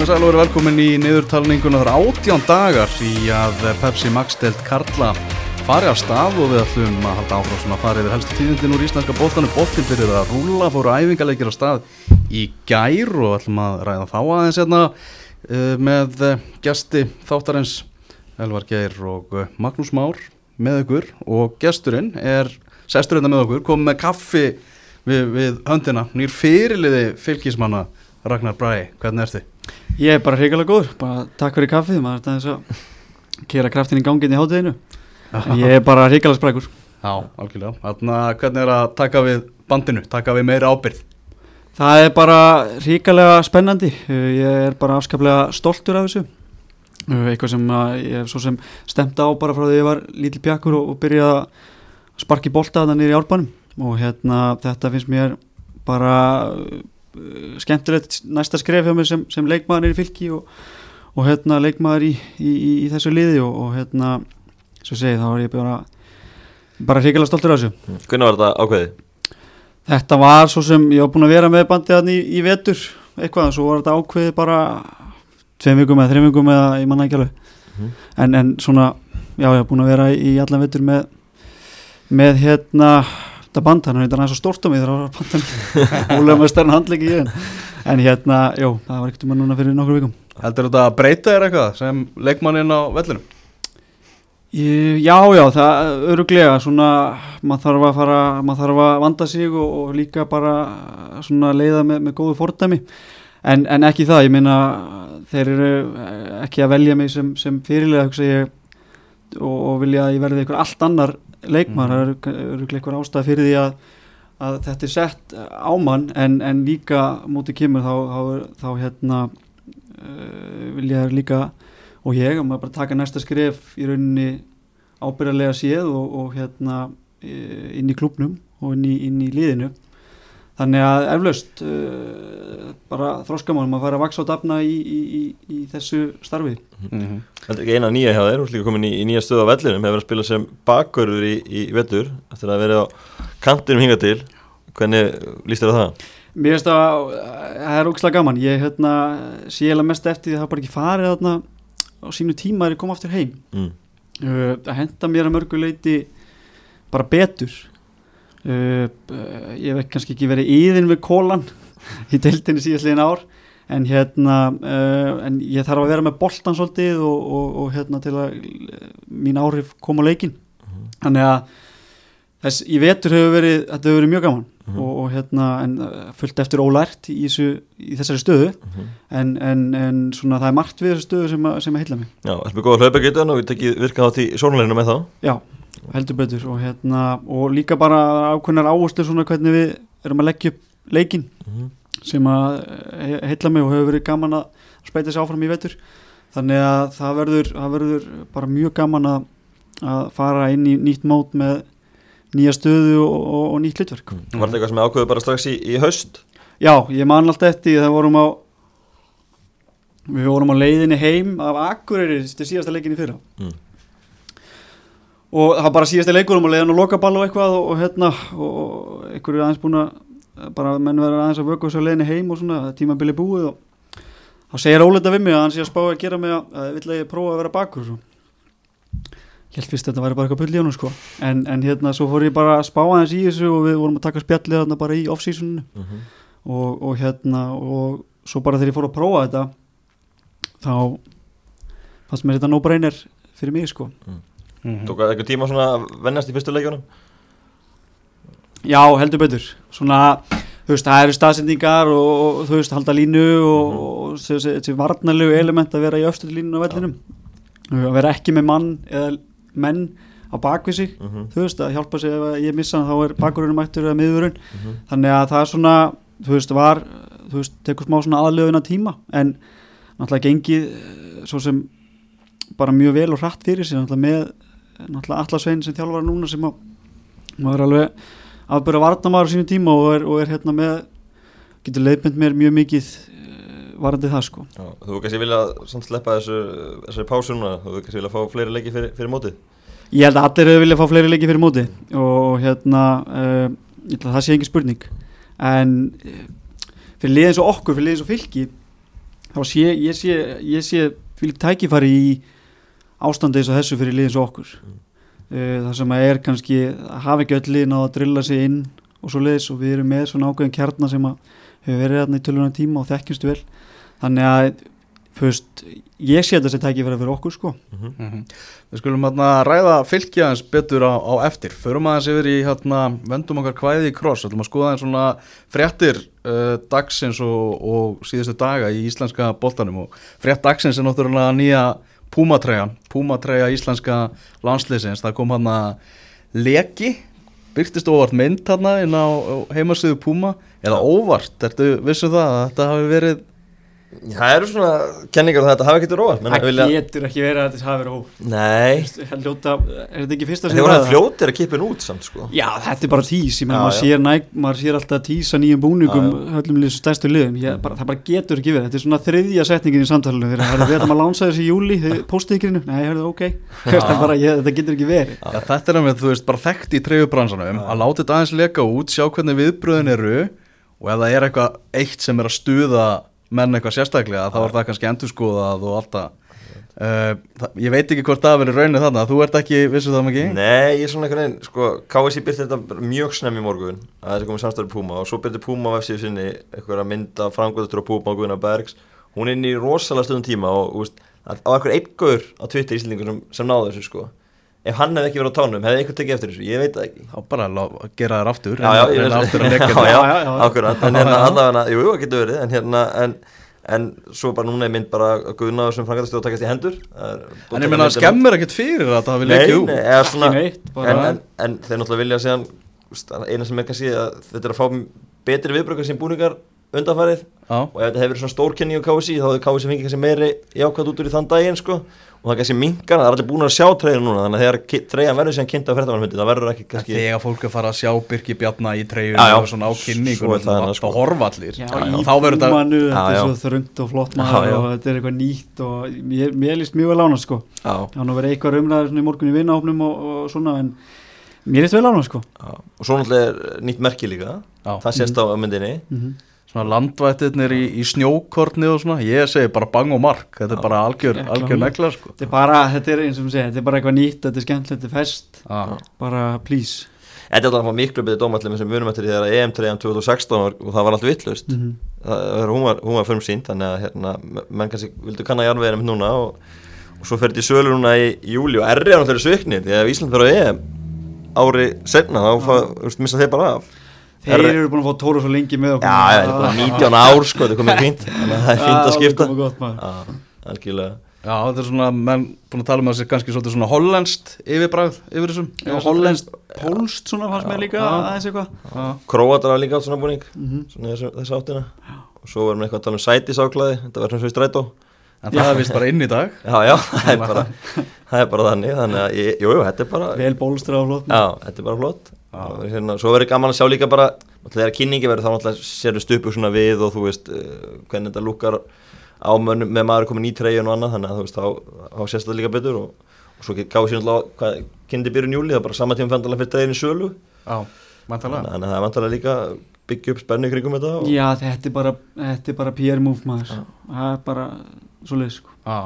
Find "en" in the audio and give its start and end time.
35.36-35.60, 78.24-78.38, 78.38-78.52, 87.18-87.30, 87.90-88.02, 103.46-103.62, 103.70-103.86, 116.18-116.40, 116.44-116.64, 163.70-163.86, 165.26-165.40, 175.64-175.74, 179.10-179.36, 179.36-179.74, 179.74-180.12, 231.26-231.44, 231.50-231.62, 269.12-269.36, 295.42-295.72, 400.88-400.98, 402.40-402.54, 403.00-403.14, 403.76-403.86, 406.92-407.64, 411.40-411.58, 440.60-440.74, 495.20-495.36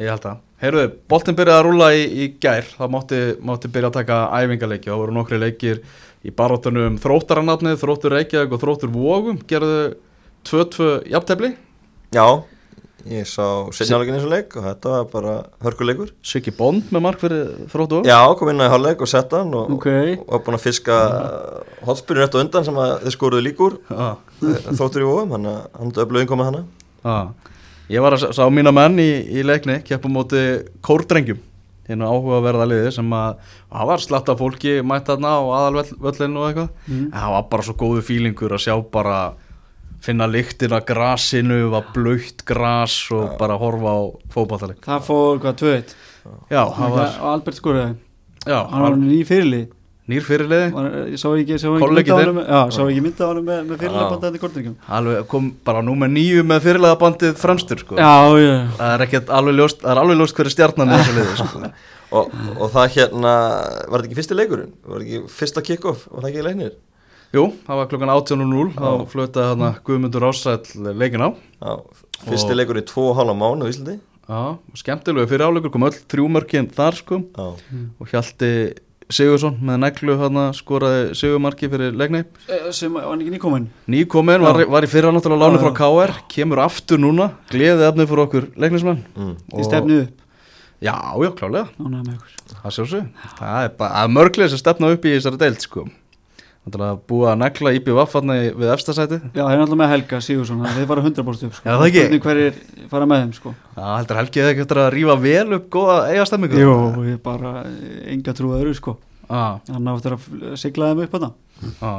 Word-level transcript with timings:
ég 0.00 0.14
held 0.14 0.30
að 0.32 0.46
Heyrðu, 0.60 0.82
boltin 1.08 1.36
byrjaði 1.38 1.56
að 1.56 1.62
rúla 1.64 1.86
í, 1.96 2.00
í 2.04 2.24
gær. 2.36 2.66
Það 2.76 2.90
mátti, 2.92 3.18
mátti 3.48 3.68
byrja 3.72 3.88
að 3.88 3.94
taka 3.94 4.16
æfingarleiki 4.36 4.90
það 4.90 4.98
voru 5.00 5.14
nokkri 5.16 5.38
leikir 5.40 5.78
í 6.20 6.32
baróttunum 6.36 6.98
þróttarannafnið, 7.00 7.78
þróttur 7.80 8.14
Reykjavík 8.18 8.52
og 8.52 8.60
þróttur 8.60 8.92
Vógum, 8.92 9.38
gerðu 9.48 9.94
2-2 10.48 10.88
jafntefni 11.08 11.54
Já, 12.12 12.26
ég 13.08 13.28
sá 13.28 13.70
setjálegin 13.72 14.18
eins 14.18 14.26
og 14.26 14.32
leik 14.34 14.56
og 14.58 14.66
þetta 14.66 14.92
var 14.92 15.08
bara 15.14 15.34
hörkuleikur. 15.64 16.10
Svikki 16.26 16.52
Bond 16.56 16.90
með 16.92 17.04
mark 17.06 17.22
fyrir 17.22 17.54
þróttu 17.72 18.02
Já, 18.08 18.18
kom 18.36 18.52
inn 18.52 18.60
á 18.60 18.68
hálfleik 18.68 19.00
og 19.00 19.08
setta 19.08 19.40
hann 19.40 19.54
og, 19.56 19.70
okay. 19.78 20.18
og 20.18 20.34
var 20.34 20.42
búin 20.44 20.58
að 20.58 20.66
fiska 20.66 20.98
hotspyrjun 21.86 22.26
eftir 22.26 22.44
undan 22.44 22.66
sem 22.68 22.82
þið 23.06 23.16
skoruðu 23.16 23.46
líkur. 23.46 23.78
Ah. 23.94 24.18
þróttur 24.74 25.06
í 25.06 25.08
Vógum, 25.08 25.38
hann 25.38 25.48
hafði 25.54 26.04
öflugin 26.04 26.32
komað 26.34 26.52
hana 26.52 26.66
ah. 27.08 27.56
Ég 27.90 28.02
var 28.04 28.14
að 28.14 28.28
sá 28.36 28.44
mína 28.52 28.70
menn 28.74 28.98
í, 29.02 29.08
í 29.34 29.42
leikni 29.46 29.80
keppum 29.86 30.12
móti 30.14 30.40
kórdrengjum 30.86 31.40
hérna 31.90 32.06
áhugaverða 32.06 32.66
liði 32.70 32.90
sem 32.94 33.14
að 33.16 33.40
það 33.66 33.88
var 33.90 34.02
slatta 34.04 34.36
fólki 34.38 34.74
mætt 34.86 35.08
þarna 35.10 35.32
á 35.34 35.40
aðalvöllinu 35.58 36.38
og 36.38 36.46
eitthvað. 36.50 36.68
Mm. 36.86 37.06
en 37.08 37.16
það 37.16 37.32
var 37.34 37.48
bara 37.50 37.66
svo 37.66 37.74
góðu 37.80 38.04
fílingur 38.06 38.54
að 38.54 38.62
sjá 38.66 38.76
bara 38.94 39.16
finna 40.00 40.28
lyktin 40.30 40.72
að 40.76 40.86
grasinu 40.92 41.58
var 41.74 41.90
blöytt 41.94 42.44
gras 42.48 42.94
og 43.12 43.34
bara 43.40 43.58
horfa 43.60 43.90
á 43.90 44.00
fókbaltaleg 44.32 44.78
Það 44.86 45.02
fór 45.08 45.42
hvað 45.42 45.58
tveit 45.64 45.96
Já, 46.52 46.62
það 46.76 46.94
var 46.94 47.18
Albert 47.34 47.58
Skorðið 47.58 47.92
hann 48.46 48.86
var 48.86 48.96
nýjum 49.02 49.28
fyrirlið 49.28 49.66
Nýr 50.10 50.24
fyrirliði. 50.26 50.66
Sá 51.20 51.28
ekki, 51.30 51.56
ekki 51.56 53.04
mynda 53.04 53.22
á 53.22 53.30
hann 53.30 53.44
með, 53.46 53.62
með 53.68 53.82
fyrirliðabandið 53.84 54.36
í 54.36 54.42
Kortringum 54.42 54.74
Alveg 54.98 55.24
kom 55.30 55.48
bara 55.66 55.84
nú 55.86 55.94
með 56.00 56.12
nýju 56.16 56.44
með 56.50 56.66
fyrirliðabandið 56.66 57.38
fremstur 57.40 57.82
sko. 57.84 57.98
Já, 58.00 58.12
já. 58.40 58.52
Það 58.80 58.94
er 58.96 59.06
ekkert 59.06 59.32
alveg 59.38 59.58
ljóst 59.60 59.82
Það 59.84 59.94
er 59.94 60.02
alveg 60.02 60.20
ljóst 60.20 60.38
hverju 60.40 60.54
stjarnan 60.56 60.92
er 60.92 61.02
þessu 61.04 61.16
liði 61.20 61.38
sko. 61.40 61.72
og, 62.18 62.36
og 62.58 62.68
það 62.74 62.92
hérna 62.98 63.34
Var 63.86 63.96
þetta 63.96 64.10
ekki 64.10 64.20
fyrsti 64.20 64.38
leikurinn? 64.40 64.76
Var 64.84 65.02
þetta 65.02 65.08
ekki 65.08 65.34
fyrsta 65.38 65.66
kick-off? 65.70 66.06
Var 66.10 66.24
það 66.24 66.30
ekki 66.32 66.46
leiknir? 66.50 66.78
Jú, 67.30 67.44
það 67.62 67.78
var 67.78 67.90
klokkan 67.92 68.10
18.00 68.10 68.70
þá 68.74 69.10
flötaði 69.12 69.50
hann 69.52 69.76
Guðmundur 69.86 70.24
Ásæll 70.26 70.94
leikin 70.98 71.22
á. 71.22 71.30
Já, 71.62 71.76
fyrsti 72.26 72.56
leikur 72.56 72.80
í 72.80 72.82
2,5 72.88 73.36
mánu 73.38 73.68
í 73.68 73.70
Íslandi. 73.70 74.00
Já, 74.26 74.58
skemmtilegu 74.78 75.30
fyrir 75.30 75.46
áleikur 75.46 75.72
kom 75.74 75.86
öll 75.86 75.94
þrjúmörkinn 76.10 76.68
þar 76.74 76.98
sko. 76.98 77.20
Og 77.38 78.10
Hjalti 78.10 78.50
Sigursson 79.10 79.58
með 79.66 79.80
neglu 79.84 80.16
hann 80.20 80.40
skoraði 80.56 81.16
Sigurmarki 81.18 81.70
fyrir 81.72 81.96
leikni. 81.98 82.24
Eh, 82.48 82.70
sem 82.76 82.94
var 82.94 83.10
ekki 83.16 83.34
nýkominn? 83.34 83.68
Nýkominn, 83.90 84.44
var, 84.46 84.62
var 84.70 84.86
í 84.86 84.90
fyrra 84.90 85.12
náttúrulega 85.14 85.50
lánu 85.50 85.62
frá 85.62 85.72
KR, 85.76 86.14
kemur 86.30 86.62
aftur 86.64 87.02
núna 87.02 87.32
gleðið 87.50 87.86
efni 87.90 88.08
fyrir 88.10 88.24
okkur 88.26 88.50
leiknismenn. 88.60 89.02
Mm. 89.16 89.36
í 89.58 89.66
stefnu 89.66 90.02
upp? 90.04 90.26
Já, 90.80 90.96
já, 90.96 91.30
klálega, 91.36 91.68
ykkur. 91.76 92.36
Það 92.50 92.72
sjálfsög 92.76 93.26
Það 93.36 93.64
er 93.66 93.74
bara 93.76 93.98
að 94.00 94.14
mörglega 94.14 94.52
sem 94.52 94.60
stefna 94.62 94.88
upp 94.94 95.04
í 95.04 95.12
þessari 95.12 95.40
deild 95.42 95.60
sko 95.60 95.84
Þannig 96.70 96.86
að 96.90 97.00
búið 97.10 97.28
að 97.30 97.38
negla 97.42 97.72
affarni 98.04 98.36
við 98.60 98.72
efstasæti 98.74 99.18
Já, 99.20 99.42
það 99.42 99.52
er 99.54 99.60
náttúrulega 99.60 99.80
með 99.82 99.92
Helga 99.94 100.20
Sigursson 100.26 100.60
þannig 100.62 100.70
að 100.70 100.80
þeir 100.80 100.90
fara 100.90 101.04
100% 101.04 101.48
upp 101.50 101.58
sko. 101.58 101.68
Já, 101.68 101.74
það 101.80 101.86
ekki. 101.90 102.20
Hverjir 102.26 102.58
fara 102.94 103.08
með 103.10 103.22
þeim 103.24 103.32
sko. 103.40 103.54
Já, 103.76 103.84
heldur 103.98 104.20
Helgi 104.20 104.42
eða 104.44 104.54
ekki 104.54 104.64
eftir 104.66 104.80
að 104.84 104.90
rífa 104.96 105.16
vel 105.26 105.46
upp 105.58 105.68
góða 105.76 105.96
eigastemmingu 106.14 106.60
Jú, 106.64 106.74
ég 107.10 107.22
bara 107.24 107.54
eh, 107.66 108.14
enga 108.14 108.34
trú 108.38 108.52
að 108.54 108.64
öru 108.66 108.74
sko. 108.78 108.96
Já, 109.30 109.42
Hann 109.70 109.86
á 109.86 109.92
eftir 109.94 110.16
að 110.16 110.24
fl- 110.26 110.56
sigla 110.58 110.88
þeim 110.90 111.04
upp 111.04 111.12
þetta 111.14 111.28
já, 111.60 111.90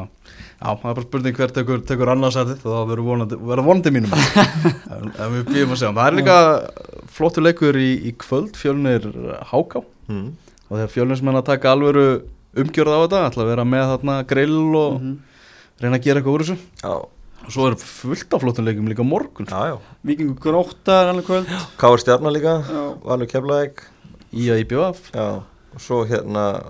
já, 0.57 0.67
það 0.67 0.87
er 0.89 0.95
bara 0.97 1.03
spurning 1.05 1.35
hver 1.37 1.51
tekur, 1.55 1.81
tekur 1.87 2.09
annarsæti 2.11 2.55
þá 2.59 2.67
verður 2.89 3.05
vonandi, 3.05 3.37
verður 3.37 3.67
vonandi 3.69 3.91
mínum 3.93 4.15
en, 4.95 5.11
en 5.15 5.35
við 5.37 5.45
býðum 5.51 5.75
að 5.75 5.79
segja 5.79 5.91
það 5.95 6.09
er 6.09 6.17
líka 6.17 6.37
flottur 7.15 7.45
leikur 7.45 7.77
í, 7.79 7.91
í 8.09 8.11
kvöld 8.19 8.57
fjölnir 8.59 9.05
Háká 9.53 9.83
Mm. 10.11 10.33
og 10.67 10.73
þegar 10.75 10.89
fjölnismenn 10.91 11.37
að 11.39 11.45
taka 11.53 11.71
alvöru 11.71 12.03
umgjörð 12.55 12.93
á 12.93 12.99
þetta, 13.05 13.21
ætla 13.29 13.43
að 13.45 13.49
vera 13.51 13.63
með 13.65 13.85
þarna 13.93 14.15
grill 14.27 14.75
og 14.75 14.93
Mhm. 15.01 15.17
reyna 15.81 15.97
að 15.97 16.03
gera 16.03 16.19
eitthvað 16.21 16.35
úr 16.35 16.43
þessu. 16.45 16.57
Já, 16.83 16.89
og 17.45 17.49
svo 17.49 17.67
er 17.71 17.75
fullt 17.75 18.33
af 18.33 18.41
flottum 18.41 18.65
leikum 18.65 18.87
líka 18.89 19.03
morgun. 19.07 19.45
Já, 19.47 19.61
já. 19.71 19.77
Víkingur 20.05 20.39
Gróta 20.39 21.01
er 21.03 21.13
alveg 21.13 21.25
kvöld. 21.25 21.47
Káur 21.77 21.97
Stjarnar 21.97 22.31
líka, 22.33 22.63
Já. 22.67 22.97
Valur 23.03 23.25
Keflæk 23.27 23.83
í 24.33 24.47
að 24.49 24.59
IBF 24.65 25.11
Já, 25.13 25.43
og 25.73 25.79
svo 25.79 26.05
hérna 26.05 26.61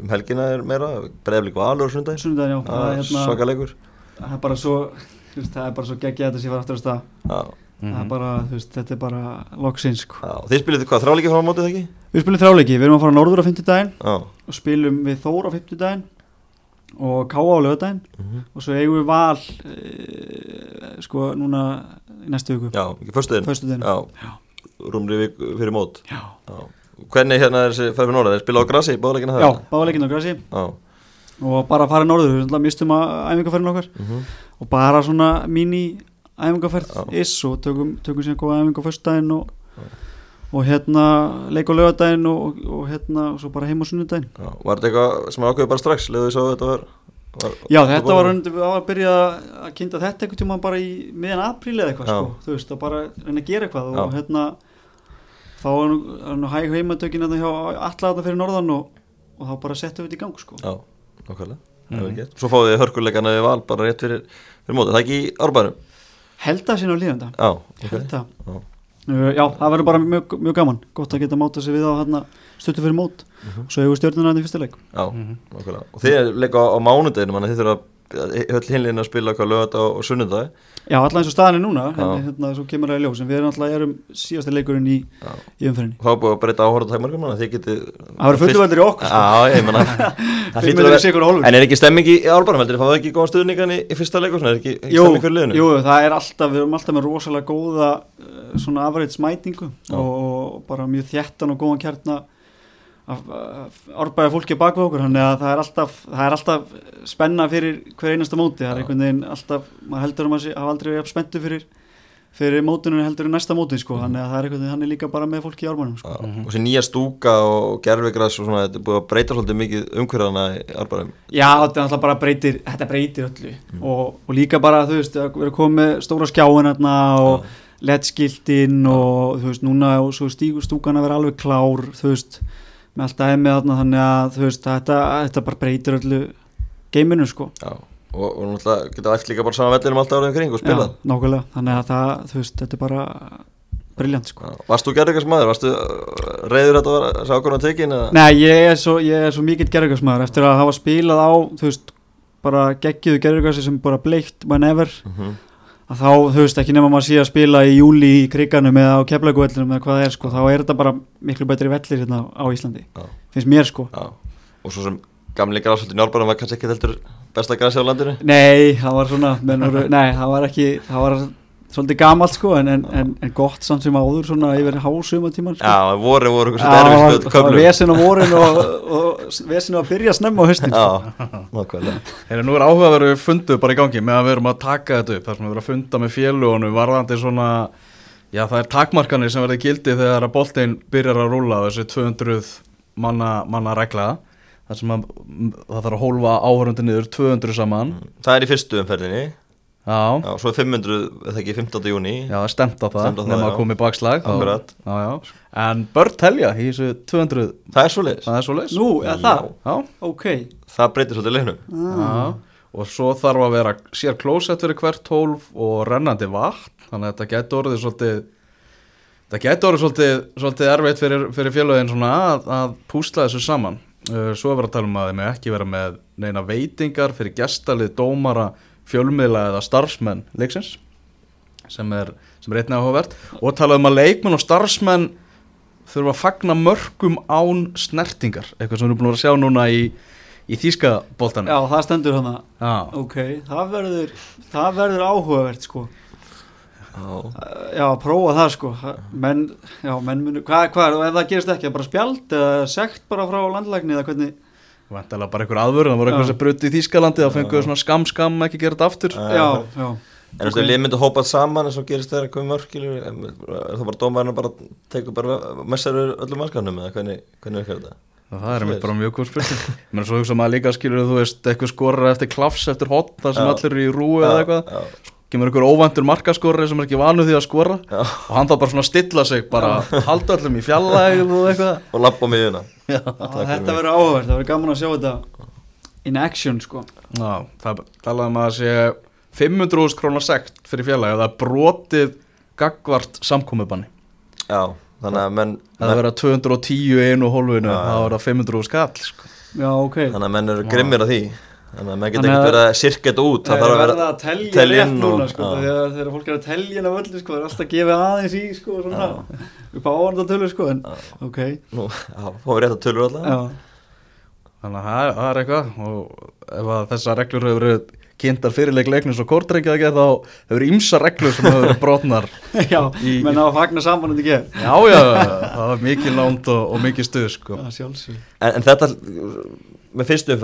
um 0.00 0.08
helgina 0.08 0.52
er 0.54 0.62
meira 0.62 1.08
Breiðblík 1.24 1.54
Valur 1.54 1.88
já, 1.88 2.02
það 2.02 2.08
er, 2.08 2.96
hérna, 2.96 3.24
Svakaleikur 3.26 3.74
það 4.18 4.32
er 4.32 4.38
bara 4.38 4.54
svo 4.56 4.90
það 5.36 5.66
er 5.66 5.70
bara 5.72 5.86
svo 5.86 5.96
geggja 6.00 6.30
þetta 6.30 6.40
sem 6.40 6.50
ég 6.50 6.54
var 6.54 6.60
aftur 6.64 6.76
að 6.76 6.80
stað. 6.82 7.00
Já, 7.28 7.36
það 7.36 7.54
Mhm. 7.82 8.00
er 8.00 8.08
bara, 8.08 8.38
þú 8.48 8.50
veist, 8.56 8.70
þetta 8.72 8.90
er 8.90 8.96
bara 8.96 9.44
loksins 9.56 9.98
sko. 10.00 10.16
já 10.22 10.48
Þið 10.48 10.62
spilið 10.64 10.84
hvað, 10.84 11.02
þráleiki 11.04 11.28
frá 11.30 11.42
mótið 11.44 11.62
það 11.64 11.70
ekki? 11.72 11.88
Við 12.16 12.24
spilum 12.24 12.40
þráleiki, 12.40 12.76
við 12.80 12.86
erum 12.86 12.96
að 12.96 13.02
fara 13.04 13.12
norður 13.16 13.42
á 13.44 13.46
50 13.46 13.66
daginn 13.68 13.90
Já. 14.00 14.14
og 14.48 14.54
spilum 14.56 15.00
við 15.04 15.18
Þór 15.20 15.48
á 15.48 15.50
50 15.52 15.76
daginn 15.82 16.04
og 16.96 17.26
Káa 17.28 17.44
á 17.44 17.58
lögadaginn 17.60 18.00
Mhm. 18.16 18.38
og 18.56 18.62
svo 18.64 18.72
eigum 18.72 18.96
við 19.02 19.04
val 19.04 19.36
e, 19.36 21.02
sko 21.04 21.34
núna 21.36 21.62
í 22.24 22.30
næstu 22.32 22.56
viku. 22.56 22.70
Já, 22.72 22.86
ekki 22.96 23.12
Já, 24.22 24.32
rúmri 24.80 25.18
vik 25.26 25.36
fyrir 25.58 25.72
mót. 25.76 26.00
Já, 26.08 26.20
Já. 26.48 26.56
Hvernig 27.12 27.38
hérna 27.42 27.66
er 27.66 27.70
þessi 27.74 27.92
færð 27.92 28.08
fyrir 28.08 28.16
norðan? 28.16 28.34
Er 28.38 28.40
spilað 28.40 28.64
á 28.64 28.70
grassi 28.72 28.94
í 28.96 29.00
báðleikina 29.02 29.34
það? 29.36 29.42
já 29.44 29.50
báleikinn 29.70 30.06
á 30.06 30.08
grassi 30.08 30.32
Já. 30.52 30.64
Og 31.42 31.68
bara 31.68 31.84
að 31.84 31.88
fara 31.92 32.04
norður, 32.08 32.46
við 32.48 32.60
mistum 32.64 32.88
að 32.96 33.04
æfingarferðin 33.36 33.68
okkar. 33.68 33.88
Mhm. 34.00 34.22
og 34.60 34.68
bara 34.70 35.02
svona 35.02 35.46
mini 35.46 35.98
æfingarferð 36.40 36.88
Já. 36.94 37.12
is 37.12 37.44
og 37.44 37.60
tökum, 37.60 37.98
tökum 38.02 38.22
síðan 38.24 38.40
góða 38.40 38.62
æfingar 38.64 38.84
fyrstdægin 38.88 39.32
og, 39.36 39.50
og 40.52 40.66
hérna 40.66 41.04
leik 41.50 41.70
á 41.70 41.74
lögadaginn 41.74 42.28
og, 42.30 42.60
og 42.66 42.84
hérna 42.90 43.32
og 43.32 43.40
svo 43.42 43.50
bara 43.54 43.66
heim 43.66 43.82
á 43.82 43.86
sunnudaginn. 43.88 44.28
Var 44.36 44.78
þetta 44.78 44.88
eitthvað 44.90 45.34
sem 45.34 45.46
ákveði 45.46 45.70
bara 45.72 45.82
strax 45.82 46.08
leðu 46.12 46.28
þess 46.28 46.40
að 46.40 46.50
þetta 46.52 46.68
var, 46.70 46.84
var 47.42 47.56
Já, 47.72 47.80
þetta 47.90 48.18
var 48.18 48.30
undir, 48.30 48.58
að 48.68 48.78
byrja 48.90 49.14
að 49.66 49.72
kynnta 49.80 50.02
þetta 50.04 50.26
einhvern 50.26 50.42
tíma 50.42 50.58
bara 50.62 50.80
í 50.80 50.90
miðan 51.12 51.44
apríl 51.48 51.76
eða 51.76 51.92
eitthvað 51.92 52.12
sko, 52.12 52.34
þú 52.44 52.54
veist, 52.54 52.70
að 52.70 52.82
bara 52.84 53.02
reyna 53.24 53.42
að 53.42 53.50
gera 53.50 53.68
eitthvað 53.68 53.90
og 53.90 53.98
Já. 53.98 54.16
hérna 54.16 54.44
þá 55.62 55.70
er 55.72 55.90
nú, 55.90 55.98
nú 56.42 56.52
hæg 56.52 56.76
heimatökin 56.76 57.26
hérna 57.26 57.40
hjá 57.40 57.50
alla 57.50 58.12
þetta 58.12 58.26
fyrir 58.28 58.38
norðan 58.38 58.70
og, 58.76 59.02
og 59.40 59.50
þá 59.50 59.56
bara 59.66 59.78
settum 59.82 60.06
við 60.06 60.14
þetta 60.14 60.20
í 60.20 60.22
gang 60.22 60.38
sko. 60.44 60.60
Já, 60.62 60.72
nákvæmlega. 61.26 61.58
Mhm. 61.86 62.00
mm 62.00 62.14
-hmm. 62.16 62.38
Svo 62.38 62.48
fáið 62.50 62.72
þið 62.72 62.80
hörkuleikana 62.82 63.34
við 63.34 63.44
val 63.46 63.60
bara 63.66 63.84
rétt 63.84 64.00
fyrir, 64.00 64.22
fyrir 64.66 64.78
mótið, 64.78 64.94
það 64.94 65.02
ekki 65.02 65.18
í 65.18 65.34
árbærum 65.38 65.74
Held 66.36 66.68
að 66.68 66.80
sína 66.80 66.94
á 66.94 67.02
líðanda 67.02 67.28
Já, 69.06 69.14
að 69.14 69.36
Já. 69.36 69.44
Uh, 69.46 69.56
það 69.60 69.70
verður 69.74 69.84
bara 69.86 69.98
mjög, 70.02 70.32
mjög 70.42 70.54
gaman 70.58 70.78
gott 70.94 71.12
að 71.14 71.20
geta 71.22 71.36
máta 71.38 71.62
sig 71.62 71.74
við 71.74 71.84
á 71.86 71.92
hérna 72.02 72.24
stuttu 72.58 72.82
fyrir 72.82 72.96
mót 72.98 73.22
Mhm. 73.46 73.66
svo 73.70 73.82
hefur 73.84 73.96
stjórnuna 74.00 74.32
þetta 74.32 74.40
í 74.40 74.46
fyrsta 74.46 74.58
leik 74.58 74.74
Já, 74.94 75.04
Mhm. 75.12 75.36
nákvæmlega 75.54 75.84
Og 75.94 76.00
þið 76.02 76.32
leika 76.34 76.58
á, 76.58 76.66
á 76.74 76.78
mánudeginu, 76.82 77.32
mann 77.32 77.42
þið 77.46 77.56
þurfa 77.60 77.78
höll 78.14 78.66
hinlegin 78.70 79.02
að 79.02 79.08
spila 79.08 79.34
hvað 79.36 79.50
lögata 79.52 79.82
og, 79.82 79.98
og 80.00 80.06
sunnudag. 80.06 80.50
Já, 80.86 81.00
alltaf 81.00 81.18
eins 81.18 81.30
og 81.30 81.34
staðan 81.34 81.56
er 81.58 81.62
núna 81.64 81.84
en 81.90 82.26
hérna, 82.28 82.52
svo 82.54 82.62
kemur 82.70 82.92
það 82.92 83.00
í 83.00 83.02
ljós 83.02 83.20
en 83.22 83.26
við 83.26 83.38
erum 83.40 83.48
alltaf 83.50 83.72
erum 83.74 83.94
síðasta 84.14 84.52
leikurinn 84.54 84.86
í, 84.86 84.98
í 85.02 85.66
umferðinni. 85.66 85.96
Það 85.98 86.10
var 86.12 86.20
búið 86.22 86.34
að 86.36 86.40
breyta 86.44 86.68
þannig 86.92 87.26
að 87.26 87.40
þið 87.40 87.50
getið 87.56 87.80
Það 88.06 88.28
verður 88.28 88.42
fullveldur 88.44 88.78
í 88.78 88.84
okkur 88.84 89.10
sko. 89.10 89.22
Já, 89.26 89.56
ég 89.56 89.66
menna 89.66 89.82
Það 90.54 91.48
En 91.50 91.58
er 91.58 91.66
ekki 91.66 91.80
stemming 91.80 92.06
í 92.06 92.16
árbærum, 92.30 92.62
heldur 92.62 92.78
fáið 92.80 92.94
ekki 93.00 93.12
góða 93.16 93.32
stuðningan 93.32 93.74
í, 93.74 93.80
í 93.82 93.98
fyrsta 93.98 94.22
leikur, 94.22 94.46
er 94.46 94.60
ekki, 94.60 94.76
ekki 94.78 94.94
Jú, 94.94 95.02
stemming 95.08 95.24
fyrir 95.26 95.36
liðinu? 95.40 95.58
jú, 95.58 95.66
það 95.88 96.06
er 96.06 96.16
alltaf, 96.20 96.52
við 96.54 96.62
erum 96.62 96.78
alltaf 96.78 96.96
með 96.96 97.08
rosalega 97.08 97.50
góða 97.50 97.90
uh, 97.98 98.54
svona 98.62 98.86
afrið 98.86 99.12
smætingu 99.16 99.68
Já. 99.90 99.98
og, 99.98 100.62
bara 100.70 100.86
mjög 100.90 101.10
þjættan 101.10 101.54
og 101.56 101.60
góðan 101.60 101.82
kjarna 101.82 102.20
að 102.20 102.35
árbæða 103.06 104.32
fólki 104.34 104.58
bak 104.58 104.78
við 104.78 104.88
okkur 104.88 105.04
þannig 105.04 105.22
að 105.22 105.40
það 105.42 105.50
er 105.52 105.60
alltaf, 105.62 105.98
það 106.10 106.22
er 106.26 106.36
alltaf 106.36 106.76
spenna 107.06 107.48
fyrir 107.52 107.80
hver 107.94 108.16
einasta 108.16 108.38
móti. 108.40 108.64
Það 108.64 108.72
er 108.72 108.80
einhvern 108.82 109.04
veginn 109.04 109.24
alltaf, 109.36 109.68
maður 109.86 110.06
heldur 110.06 110.30
um 110.30 110.38
að 110.38 110.46
hafa 110.52 110.72
aldrei 110.72 110.90
verið 110.90 111.02
jafn 111.02 111.12
spenntu 111.14 111.42
fyrir 111.44 111.66
fyrir 112.36 112.64
mótinu 112.64 112.98
en 113.00 113.06
heldur 113.06 113.28
en 113.30 113.32
næsta 113.32 113.54
móti 113.56 113.78
sko, 113.80 113.96
þannig 114.02 114.20
að 114.20 114.32
það 114.32 114.38
er 114.38 114.46
einhvern 114.46 114.60
veginn, 114.60 114.72
hann 114.74 114.84
er 114.84 114.90
líka 114.90 115.08
bara 115.12 115.28
með 115.30 115.46
fólki 115.46 115.64
í 115.64 115.68
árbænum 115.70 115.94
sko. 116.00 116.10
Já, 116.12 116.18
Og 116.26 116.50
þessi 116.50 116.62
nýja 116.66 116.82
stúka 116.84 117.32
og 117.48 117.78
gerfigras 117.84 118.36
og 118.36 118.48
svona, 118.48 118.64
þetta 118.66 118.80
er 118.80 118.84
búið 118.88 118.98
að 118.98 119.06
breyta 119.12 119.36
svolítið 119.36 119.58
mikið 119.62 119.86
umhverjana 120.02 120.42
í 120.52 120.66
árbærum 120.82 121.14
Já, 121.32 121.48
þetta 121.62 121.80
er 121.80 121.84
alltaf 121.86 122.02
bara 122.02 122.18
breytir, 122.20 122.58
þetta 122.66 122.90
breytir 122.90 123.28
öllu. 123.30 123.54
Og, 123.80 124.02
og 124.20 124.36
líka 124.36 124.60
bara, 124.60 124.82
þú 124.90 125.00
veist, 125.00 125.16
að 125.16 125.40
vera 125.40 125.56
komið 125.56 125.80
með 125.80 125.94
stóra 126.04 126.28
skjáin 126.28 126.70
og 126.90 127.48
ledskiltin 127.86 128.78
og 128.90 129.40
þú 129.40 129.50
veist, 129.52 129.64
núna 129.64 129.94
og 130.04 130.12
svo 130.16 130.28
stígur 130.32 130.64
stúkan 130.64 131.00
að 131.00 131.08
vera 131.08 131.18
alveg 131.20 131.40
klár, 131.40 131.86
þú 131.96 132.12
veist, 132.12 132.40
með 132.96 133.04
allt 133.06 133.20
aðeins 133.26 133.42
með 133.44 133.56
þarna, 133.58 133.76
þannig 133.82 134.04
að 134.06 134.30
þú 134.36 134.44
veist, 134.46 134.62
þetta, 134.66 134.96
þetta 135.26 135.44
bara 135.50 135.60
breytir 135.64 135.98
öllu 136.00 136.20
geiminu, 136.96 137.26
sko. 137.28 137.50
Já, 137.62 137.72
og, 138.16 138.28
og 138.30 138.46
náttúrulega 138.54 138.94
geta 138.96 139.16
æft 139.16 139.28
líka 139.30 139.44
bara 139.46 139.58
saman 139.58 139.74
vellinum 139.76 140.00
alltaf 140.02 140.18
árið 140.22 140.30
um 140.32 140.36
kring 140.38 140.54
og 140.56 140.62
spilað 140.62 140.88
Já, 140.88 140.96
nákvæmlega, 141.12 141.44
þannig 141.56 141.80
að 141.80 141.90
það, 141.90 142.12
þú 142.32 142.40
veist, 142.42 142.56
þetta 142.62 142.76
er 142.78 142.82
bara 142.86 143.02
briljant, 143.96 144.28
sko. 144.32 144.44
Já, 144.50 144.64
Varst 144.68 144.88
þú 144.88 144.94
gerðugast 144.98 145.28
maður? 145.32 145.50
Varstu 145.52 145.70
uh, 145.72 146.30
reyður 146.52 146.78
þetta 146.80 146.94
var 146.96 147.06
þessi 147.20 147.36
ákvörðan 147.36 147.64
tekin? 147.64 147.94
eða? 147.96 148.08
Nei, 148.16 148.30
ég 148.42 148.70
er 148.72 148.80
svo, 148.80 148.96
ég 149.04 149.26
er 149.28 149.32
svo 149.36 149.44
mikill 149.46 149.68
gerðugarsmaður 149.72 150.24
eftir 150.26 150.44
að 150.48 150.58
hafa 150.60 150.74
spilað 150.76 151.20
á, 151.24 151.30
þú 151.60 151.68
veist, 151.70 151.92
bara 152.46 152.64
geggiðu 152.84 153.20
gerðugarsi 153.24 153.64
sem 153.64 153.78
bara 153.82 153.98
bleikt 154.04 154.44
whenever 154.48 154.90
Mhm. 155.08 155.34
Að 155.86 156.00
þá, 156.00 156.10
þú 156.34 156.44
veist, 156.44 156.58
ekki 156.62 156.74
nema 156.74 156.88
maður 156.90 157.06
sé 157.06 157.18
að 157.22 157.28
spila 157.30 157.64
í 157.66 157.76
júli 157.78 158.12
í 158.22 158.28
kriganum 158.32 158.78
eða 158.80 158.96
á 158.98 159.08
keflaguvellunum 159.10 159.74
eða 159.76 159.84
hvað 159.84 159.98
það 160.00 160.06
er, 160.06 160.14
sko, 160.16 160.30
þá 160.34 160.40
er 160.50 160.64
þetta 160.64 160.78
bara 160.80 160.94
miklu 161.30 161.46
betri 161.46 161.70
vellir 161.70 162.02
hérna 162.02 162.22
á 162.34 162.44
Íslandi, 162.50 162.82
Já. 162.96 163.04
finnst 163.36 163.50
mér, 163.52 163.68
sko. 163.68 163.86
Já, 163.94 164.10
og 164.66 164.74
svo 164.74 164.82
sem 164.86 164.98
gamli 165.36 165.62
græsvöldi 165.62 165.94
Njálbærum 165.94 166.26
var 166.32 166.38
kannski 166.40 166.56
ekki 166.58 166.70
heldur 166.72 166.96
besta 167.36 167.56
græsi 167.60 167.78
á 167.78 167.84
landinu? 167.86 168.16
Nei, 168.24 168.74
það 168.80 168.98
var 168.98 169.10
svona, 169.12 169.32
menn, 169.46 169.66
voru, 169.66 169.84
nei, 169.92 170.08
það 170.16 170.32
var 170.32 170.48
ekki 170.48 170.68
það 170.88 171.04
var 171.04 171.18
svolítið 171.74 171.98
gamalt, 172.00 172.34
sko 172.36 172.52
en, 172.58 172.68
en, 172.72 172.84
en, 172.94 173.10
en 173.22 173.32
gott 173.36 173.64
samt 173.66 173.84
sem 173.84 173.96
áður, 173.96 174.26
svona 174.28 174.52
yfir 174.58 174.78
hásum 174.84 175.26
tíman, 175.34 175.56
sko. 175.58 175.66
Já, 175.66 175.96
voru 176.00 176.30
voru 176.34 176.52
eitthvað 176.54 176.76
Já, 176.76 176.82
erfið 176.82 177.26
var 177.26 177.34
köflum. 177.34 177.58
vesen 177.58 177.92
á 177.92 177.96
vorin 177.98 178.34
og, 178.38 178.60
og 178.98 179.40
vesen 179.50 179.76
á 179.76 179.80
að 179.82 179.90
byrja 179.90 180.14
snemma 180.16 180.46
á 180.46 180.50
höstin, 180.50 180.76
sko. 180.76 180.86
Já, 181.18 181.42
nákvæmlega. 181.56 182.14
Heyrðu, 182.30 182.46
nú 182.48 182.56
er 182.58 182.66
áhugaveru 182.66 183.10
fundu 183.20 183.58
bara 183.62 183.76
í 183.76 183.80
gangi 183.80 184.04
með 184.04 184.20
að 184.20 184.28
við 184.28 184.34
erum 184.36 184.50
að 184.52 184.60
taka 184.62 185.00
þetta 185.00 185.16
upp. 185.18 185.26
Þar 185.26 185.38
sem 185.40 185.46
við 185.46 185.50
erum 185.52 185.62
að 185.64 185.68
funda 185.70 186.02
með 186.02 186.14
félugunum 186.16 186.76
varðandi 186.76 187.18
svona 187.20 187.48
já 188.34 188.42
það 188.50 188.58
er 188.60 188.70
takmarkanir 188.74 189.32
sem 189.32 189.44
verður 189.44 189.62
gildi 189.62 189.96
þegar 189.96 190.26
að 190.26 190.32
boltinn 190.34 190.78
byrjar 190.92 191.20
að 191.22 191.32
rúla 191.32 191.60
þessi 191.66 191.86
200 191.92 192.52
manna, 193.00 193.32
manna 193.48 193.74
regla. 193.78 194.06
Þar 194.66 194.78
sem 194.80 194.92
að, 194.96 195.02
það 195.68 195.82
þarf 195.84 195.96
að 195.96 196.00
hólfa 196.02 196.30
áhörundir 196.42 196.86
niður 196.88 197.10
200 197.14 197.54
saman. 197.54 197.92
Það 198.26 198.38
er 198.38 198.46
í 198.46 198.48
fyrstu 198.50 198.80
umferðinni 198.82 199.26
já, 199.86 199.98
Já, 200.26 200.32
svo 200.42 200.50
er 200.50 200.56
500, 200.58 200.96
eða 201.30 201.40
ekki 201.42 201.54
15. 201.60 201.86
júni 201.92 202.14
já 202.28 202.38
er 202.42 202.52
stemt 202.52 202.82
á 202.82 202.88
það 202.90 203.20
nema 203.30 203.50
að 203.52 203.56
komi 203.60 203.76
bakslag. 203.78 204.24
Þá- 204.24 204.32
Akkurat. 204.34 204.74
já, 204.86 204.96
já. 205.06 205.36
en 205.66 205.84
börn 205.94 206.16
telja 206.18 206.50
í 206.58 206.66
þessu 206.72 206.88
200 207.06 207.46
Það 207.72 207.84
er 207.84 207.94
svo 207.94 208.02
leiðis 208.08 208.26
það 208.26 208.36
er 208.40 208.46
svo 208.48 208.56
leys 208.58 208.74
Nú, 208.76 208.88
eða 209.04 209.18
það, 209.22 209.50
já, 209.64 209.76
ok. 210.10 210.24
Það 210.76 210.92
breytir 210.96 211.16
svolítið 211.20 211.36
leiknum. 211.38 211.58
Já, 211.70 212.34
og 212.76 212.86
svo 212.92 213.12
þarf 213.16 213.46
að 213.46 213.54
vera 213.56 213.76
sér 213.96 214.16
klósett 214.20 214.60
fyrir 214.66 214.76
hvert 214.82 215.04
tólf 215.06 215.46
og 215.54 215.86
rennandi 215.88 216.26
vatn, 216.28 216.72
þannig 216.90 217.06
að 217.08 217.12
þetta 217.14 217.28
getur 217.36 217.62
orðið 217.62 217.80
svolítið 217.86 218.18
þetta 219.26 219.40
getur 219.46 219.68
orðið 219.70 219.82
svolítið, 219.84 220.14
svolítið 220.38 220.68
erfitt 220.74 221.00
fyrir, 221.02 221.24
fyrir 221.34 221.54
félagin 221.54 221.88
svona 221.90 222.10
að, 222.34 222.44
að 222.58 222.74
púsla 222.92 223.24
þessu 223.26 223.40
saman. 223.42 223.78
Uh, 224.06 224.30
svo 224.38 224.52
er 224.52 224.58
verið 224.60 224.68
að 224.68 224.74
tala 224.76 224.86
um 224.90 224.98
að 225.00 225.08
þeim 225.10 225.22
ekki 225.26 225.50
vera 225.54 225.66
með 225.66 225.96
neina 226.22 226.42
veitingar 226.46 227.14
fyrir 227.16 227.34
gestalið, 227.40 227.94
dómara, 227.98 228.50
fjölmiðla 228.86 229.48
eða 229.52 229.62
starfsmenn 229.66 230.24
leiksins 230.38 230.76
sem 231.72 231.92
er, 231.96 232.12
sem 232.42 232.52
er 232.54 232.62
einnig 232.62 232.78
áhugavert 232.78 233.16
og 233.40 233.56
talað 233.58 233.80
um 233.80 233.88
að 233.90 233.98
leikmenn 234.00 234.36
og 234.36 234.42
starfsmenn 234.42 235.08
þurfa 235.90 236.12
að 236.12 236.20
fagna 236.20 236.56
mörgum 236.58 237.18
án 237.30 237.66
snertingar, 237.78 238.48
eitthvað 238.58 238.80
sem 238.80 238.86
við 238.86 238.90
erum 238.90 239.00
búin 239.02 239.12
að 239.12 239.20
sjá 239.22 239.32
núna 239.38 239.66
í, 239.70 239.84
í 240.50 240.58
þýskaboltanum 240.62 241.52
Já, 241.52 241.58
það 241.70 241.84
stendur 241.86 242.16
hana. 242.18 242.32
Ok, 242.98 243.14
það 243.46 243.70
verður, 243.74 244.16
það 244.54 244.80
verður 244.80 245.06
áhugavert 245.06 245.68
sko. 245.68 245.84
Já, 246.96 247.84
að 247.84 247.98
prófa 248.02 248.34
það 248.38 248.50
sko. 248.54 248.72
Menn, 249.12 249.42
já, 249.84 249.92
menn 250.00 250.24
munu, 250.24 250.42
hvað, 250.46 250.70
hvað, 250.74 250.96
og 250.96 251.06
ef 251.06 251.16
það 251.18 251.30
gerist 251.32 251.54
ekki, 251.54 251.72
bara 251.74 251.86
spjald 251.86 252.36
eða 252.40 252.68
sekt 252.72 253.04
bara 253.12 253.26
frá 253.28 253.42
landlægni 253.52 253.96
eða 253.96 254.06
hvernig 254.08 254.34
Vantilega 254.86 255.30
bara 255.32 255.46
einhver 255.46 255.58
aðvörð, 255.62 255.90
það 255.90 256.00
voru 256.00 256.12
eitthvað 256.12 256.28
sem 256.30 256.38
bruti 256.42 256.68
í 256.68 256.74
Þýskalandi 256.76 257.24
þá 257.24 257.34
fenguðu 257.34 257.62
svona 257.66 257.80
skam 257.80 258.04
skam 258.06 258.36
ekki 258.46 258.60
gera 258.62 258.76
þetta 258.76 258.86
aftur. 258.86 259.16
Já, 259.16 259.46
já. 259.74 259.88
En 260.36 260.50
þú 260.50 260.50
veist, 260.50 260.68
lið 260.68 260.80
myndi 260.82 260.98
hópað 261.00 261.28
saman 261.30 261.68
eins 261.70 261.78
og 261.80 261.86
gerist 261.88 262.12
þeirra 262.12 262.28
komið 262.32 262.50
mörg 262.52 262.74
þá 262.76 263.84
bara 263.88 264.00
dómarinn 264.02 264.36
bara 264.36 264.50
tegur 264.92 265.14
bara 265.16 265.38
messaður 265.64 266.12
öllum 266.26 266.42
mannskannum 266.42 266.80
eða 266.82 266.92
hvernig, 266.92 267.22
hvernig 267.40 267.64
virkar 267.64 267.80
þetta? 267.80 267.96
Það 268.26 268.52
er 268.52 268.66
mér 268.68 268.80
bara 268.82 268.96
mjög 268.98 269.12
góð 269.16 269.28
spurning. 269.30 269.76
Mér 269.94 270.02
er 270.02 270.08
svo 270.10 270.20
hugsa 270.20 270.36
maður 270.36 270.54
líka 270.56 270.74
skilur 270.76 271.06
þú 271.08 271.18
veist 271.22 271.46
eitthvað 271.46 271.72
skorra 271.72 272.12
eftir 272.12 272.30
klafs 272.34 272.66
eftir 272.72 272.90
hot 272.90 273.14
þar 273.22 273.36
sem 273.38 273.46
já, 273.46 273.52
allir 273.54 273.70
eru 273.72 273.84
í 273.86 273.92
rúi 273.94 274.24
eða 274.26 274.42
eitthvað 274.42 275.12
kemur 275.32 275.50
einhver 275.50 275.66
óvæntur 275.66 276.06
markaskorri 276.06 276.68
sem 276.70 276.78
er 276.80 276.86
ekki 276.86 276.98
vanu 277.00 277.24
því 277.26 277.34
að 277.38 277.44
skora. 277.46 277.78
Já. 277.90 278.02
og 278.04 278.34
hann 278.36 278.50
þá 278.50 278.54
bara 278.60 278.72
svona 278.72 278.86
stilla 278.86 279.24
sig 279.26 279.48
bara 279.50 279.72
halda 280.06 280.36
öllum 280.36 280.58
í 280.60 280.64
fjallæg 280.64 281.22
og 281.26 281.48
eitthvað. 281.50 281.80
Og 281.92 282.04
lappa 282.04 282.30
mig 282.30 282.44
í 282.44 282.46
hérna 282.46 282.62
Þetta 282.86 283.74
verður 283.74 283.90
áhverð, 283.90 284.28
það 284.28 284.36
verður 284.36 284.48
gaman 284.52 284.72
að 284.74 284.80
sjá 284.82 284.88
þetta 284.92 285.14
in 286.06 286.16
action 286.22 286.60
sko. 286.62 286.84
Já, 287.18 287.32
það 287.64 287.82
talaðum 288.06 288.38
að 288.44 288.52
sé 288.60 288.74
500.000 289.36 289.98
krónar 289.98 290.24
sekt 290.24 290.62
fyrir 290.70 290.86
fjallæg 290.86 291.16
og 291.16 291.22
það 291.24 291.36
brotið 291.42 292.12
gagvart 292.56 293.18
samkomiðbanni 293.26 293.88
Já, 294.46 294.62
þannig 295.02 295.22
að 295.24 295.34
menn 295.40 295.56
Það 295.76 295.90
verður 295.92 296.08
að 296.12 296.20
210 296.22 297.02
einu 297.10 297.32
hólfinu, 297.34 297.72
það 297.74 297.98
verður 298.04 298.16
að 298.16 298.26
500.000 298.30 298.68
skall 298.70 299.02
sko. 299.02 299.32
Já, 299.56 299.68
ok. 299.72 299.98
Þannig 300.12 300.28
að 300.28 300.32
menn 300.36 300.52
eru 300.54 300.64
grimmir 300.70 301.02
að 301.04 301.10
því 301.12 301.20
Þannig 301.76 301.92
að 301.92 301.98
maður 302.00 302.14
getur 302.14 302.30
ekkert 302.30 302.46
verið 302.46 302.62
að 302.62 302.78
sirkja 302.80 303.10
þetta 303.10 303.24
út 303.30 303.48
Það 303.50 303.62
þarf 303.62 303.74
að 303.74 303.80
vera 303.82 304.06
að 304.06 304.14
telja 304.22 304.64
rétt 304.70 304.94
núna 304.96 305.26
sko, 305.28 305.50
þegar, 305.60 305.90
þegar 305.96 306.10
fólk 306.14 306.30
er 306.30 306.36
að 306.36 306.46
telja 306.46 306.80
inn 306.80 306.88
á 306.88 306.92
öllu 306.92 307.20
sko, 307.20 307.34
það 307.34 307.36
er 307.36 307.46
alltaf 307.50 307.64
að 307.66 307.74
gefa 307.74 307.98
aðeins 308.06 308.36
í 308.38 308.42
sko, 308.56 308.78
svona, 308.86 309.08
upp 309.76 309.86
á 309.86 309.92
ávandatölu 309.92 310.48
sko, 310.52 310.70
en 310.72 310.80
ok. 311.26 311.38
Nú, 311.76 311.86
já, 311.92 312.24
fórum 312.46 312.56
við 312.56 312.64
rétt 312.64 312.76
að 312.78 312.82
tölur 312.86 313.06
alltaf 313.10 313.62
Þannig 314.66 314.88
að 314.88 315.12
það 315.20 315.28
er 315.28 315.40
eitthvað 315.42 315.78
og 315.86 316.26
ef 316.56 316.90
þessar 316.94 317.20
reglur 317.20 317.48
hefur 317.50 317.60
verið 317.60 317.94
kynntar 318.16 318.52
fyrirleik 318.56 318.88
leiknus 318.88 319.18
og 319.20 319.28
kortrengi 319.28 319.68
að 319.68 319.82
gera 319.82 319.92
þá 319.92 320.30
hefur 320.48 320.64
ímsa 320.64 321.00
reglur 321.02 321.34
sem 321.36 321.46
hefur 321.50 321.66
verið 321.66 321.80
brotnar 321.82 322.28
Já, 322.72 322.80
í, 323.04 323.18
menn 323.26 323.36
á 323.36 323.44
að 323.44 323.58
fagna 323.58 323.84
saman 323.84 324.14
en 324.14 324.22
ekki 324.22 324.32
Já, 324.32 324.72
já, 324.88 325.00
það 325.52 325.60
var 325.60 325.82
mikið 325.84 326.16
lánt 326.16 326.48
og, 326.54 326.62
og 326.72 326.84
mikið 326.86 327.08
stuð 327.10 327.28
sko. 327.36 327.60
en, 327.60 328.48
en 328.48 328.64
þetta 328.64 328.88
með 329.96 330.08
fyrstu 330.08 330.38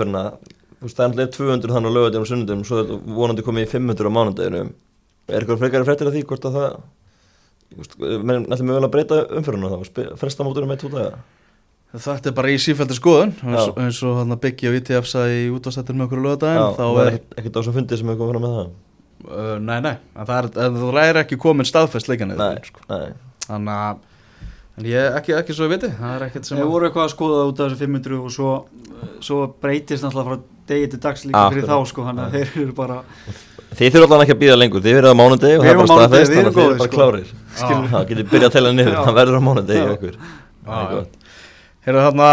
umförna 0.83 1.13
það 1.13 1.23
er 1.23 1.31
200 1.37 1.75
þannig 1.75 1.93
á 1.93 1.97
lögadegum 1.97 2.25
og 2.25 2.31
sunnundum 2.31 2.65
svo 2.67 2.83
vonandi 3.17 3.45
komið 3.45 3.67
í 3.67 3.71
500 3.73 4.09
á 4.09 4.15
mánundeginu 4.17 4.63
er 4.63 5.39
eitthvað 5.39 5.61
frekar 5.63 5.87
frektir 5.87 6.09
af 6.09 6.15
því 6.17 6.25
hvort 6.29 6.49
að 6.49 6.57
það 6.59 6.69
menn 8.23 8.45
ætlum 8.51 8.69
við 8.69 8.77
vel 8.77 8.87
að 8.87 8.93
breyta 8.93 9.21
umföruna 9.39 9.71
þá 9.71 10.17
fresta 10.19 10.45
mótur 10.45 10.67
út 10.67 10.83
aðeins 10.91 11.23
Þetta 11.93 12.31
er 12.31 12.33
bara 12.33 12.49
í 12.49 12.55
sífældi 12.57 12.95
skoðun 12.97 13.35
eins 13.45 13.99
og 14.01 14.15
hann 14.17 14.33
að 14.33 14.39
byggja 14.47 14.71
VTF 14.73 15.05
sæði 15.05 15.43
í 15.43 15.49
útvástættir 15.53 15.93
með 15.93 16.07
okkur 16.07 16.23
lögadaginn 16.23 16.77
þá 16.79 16.85
er 17.03 17.17
ekkert 17.37 17.59
á 17.59 17.61
sem 17.67 17.75
fundið 17.75 17.99
sem 18.01 18.09
hefur 18.09 18.21
komið 18.23 18.33
fram 18.33 18.45
með 18.47 18.55
það. 18.57 18.71
Uh, 19.23 19.51
Nei, 19.61 19.75
nei, 19.85 19.91
það 20.17 20.31
er, 20.39 20.47
það 20.57 20.97
er 21.03 21.19
ekki 21.21 21.37
komin 21.39 21.69
staðfest 21.69 22.09
leikanir 22.09 22.41
sko. 22.65 22.81
þannig 23.45 23.75
að 23.75 24.01
en 24.81 24.87
ég 24.89 25.19
ekki, 25.19 25.35
ekki 25.37 25.53
svo 25.53 25.67
að 25.67 25.75
viti 25.75 25.91
Við 25.93 26.65
vorum 26.65 26.89
eitthvað 26.89 27.05
að 27.05 27.13
skoða 27.13 27.45
út 27.51 27.61
af 27.61 27.69
þessu 27.69 27.85
500 27.85 28.17
og 28.17 28.33
svo, 28.33 28.49
svo 29.21 29.39
breytist 29.61 30.03
náttúrulega 30.07 30.33
frá 30.33 30.52
degi 30.67 30.91
til 30.91 30.99
dags 30.99 31.25
líka 31.25 31.49
fyrir 31.53 31.67
þá 31.69 31.77
sko, 31.89 32.05
þannig 32.07 32.23
að 32.23 32.31
þeir 32.37 32.61
eru 32.63 32.73
bara 32.77 33.01
Þið 33.73 33.89
þurfum 33.89 34.11
alltaf 34.13 34.23
ekki 34.23 34.35
að 34.35 34.41
býða 34.43 34.55
lengur, 34.59 34.81
þið 34.85 34.93
verður 34.99 35.15
á 35.17 35.17
mánundegi 35.17 35.55
og 35.57 35.63
það 35.63 35.71
er 35.71 35.77
bara 35.79 35.91
staðfest, 35.91 36.33
þannig 36.33 36.45
að 36.45 36.53
þið 36.53 36.63
eru 36.63 36.77
bara 36.77 36.89
sko. 36.89 36.93
klárir 36.93 37.27
Það 37.93 38.07
getur 38.11 38.27
byrjað 38.29 38.49
að 38.49 38.55
tella 38.57 38.73
niður, 38.77 38.95
það 38.99 39.15
verður 39.17 39.37
á 39.37 39.41
mánundegi 39.47 39.83
Hérna 41.83 42.03
þarna 42.05 42.27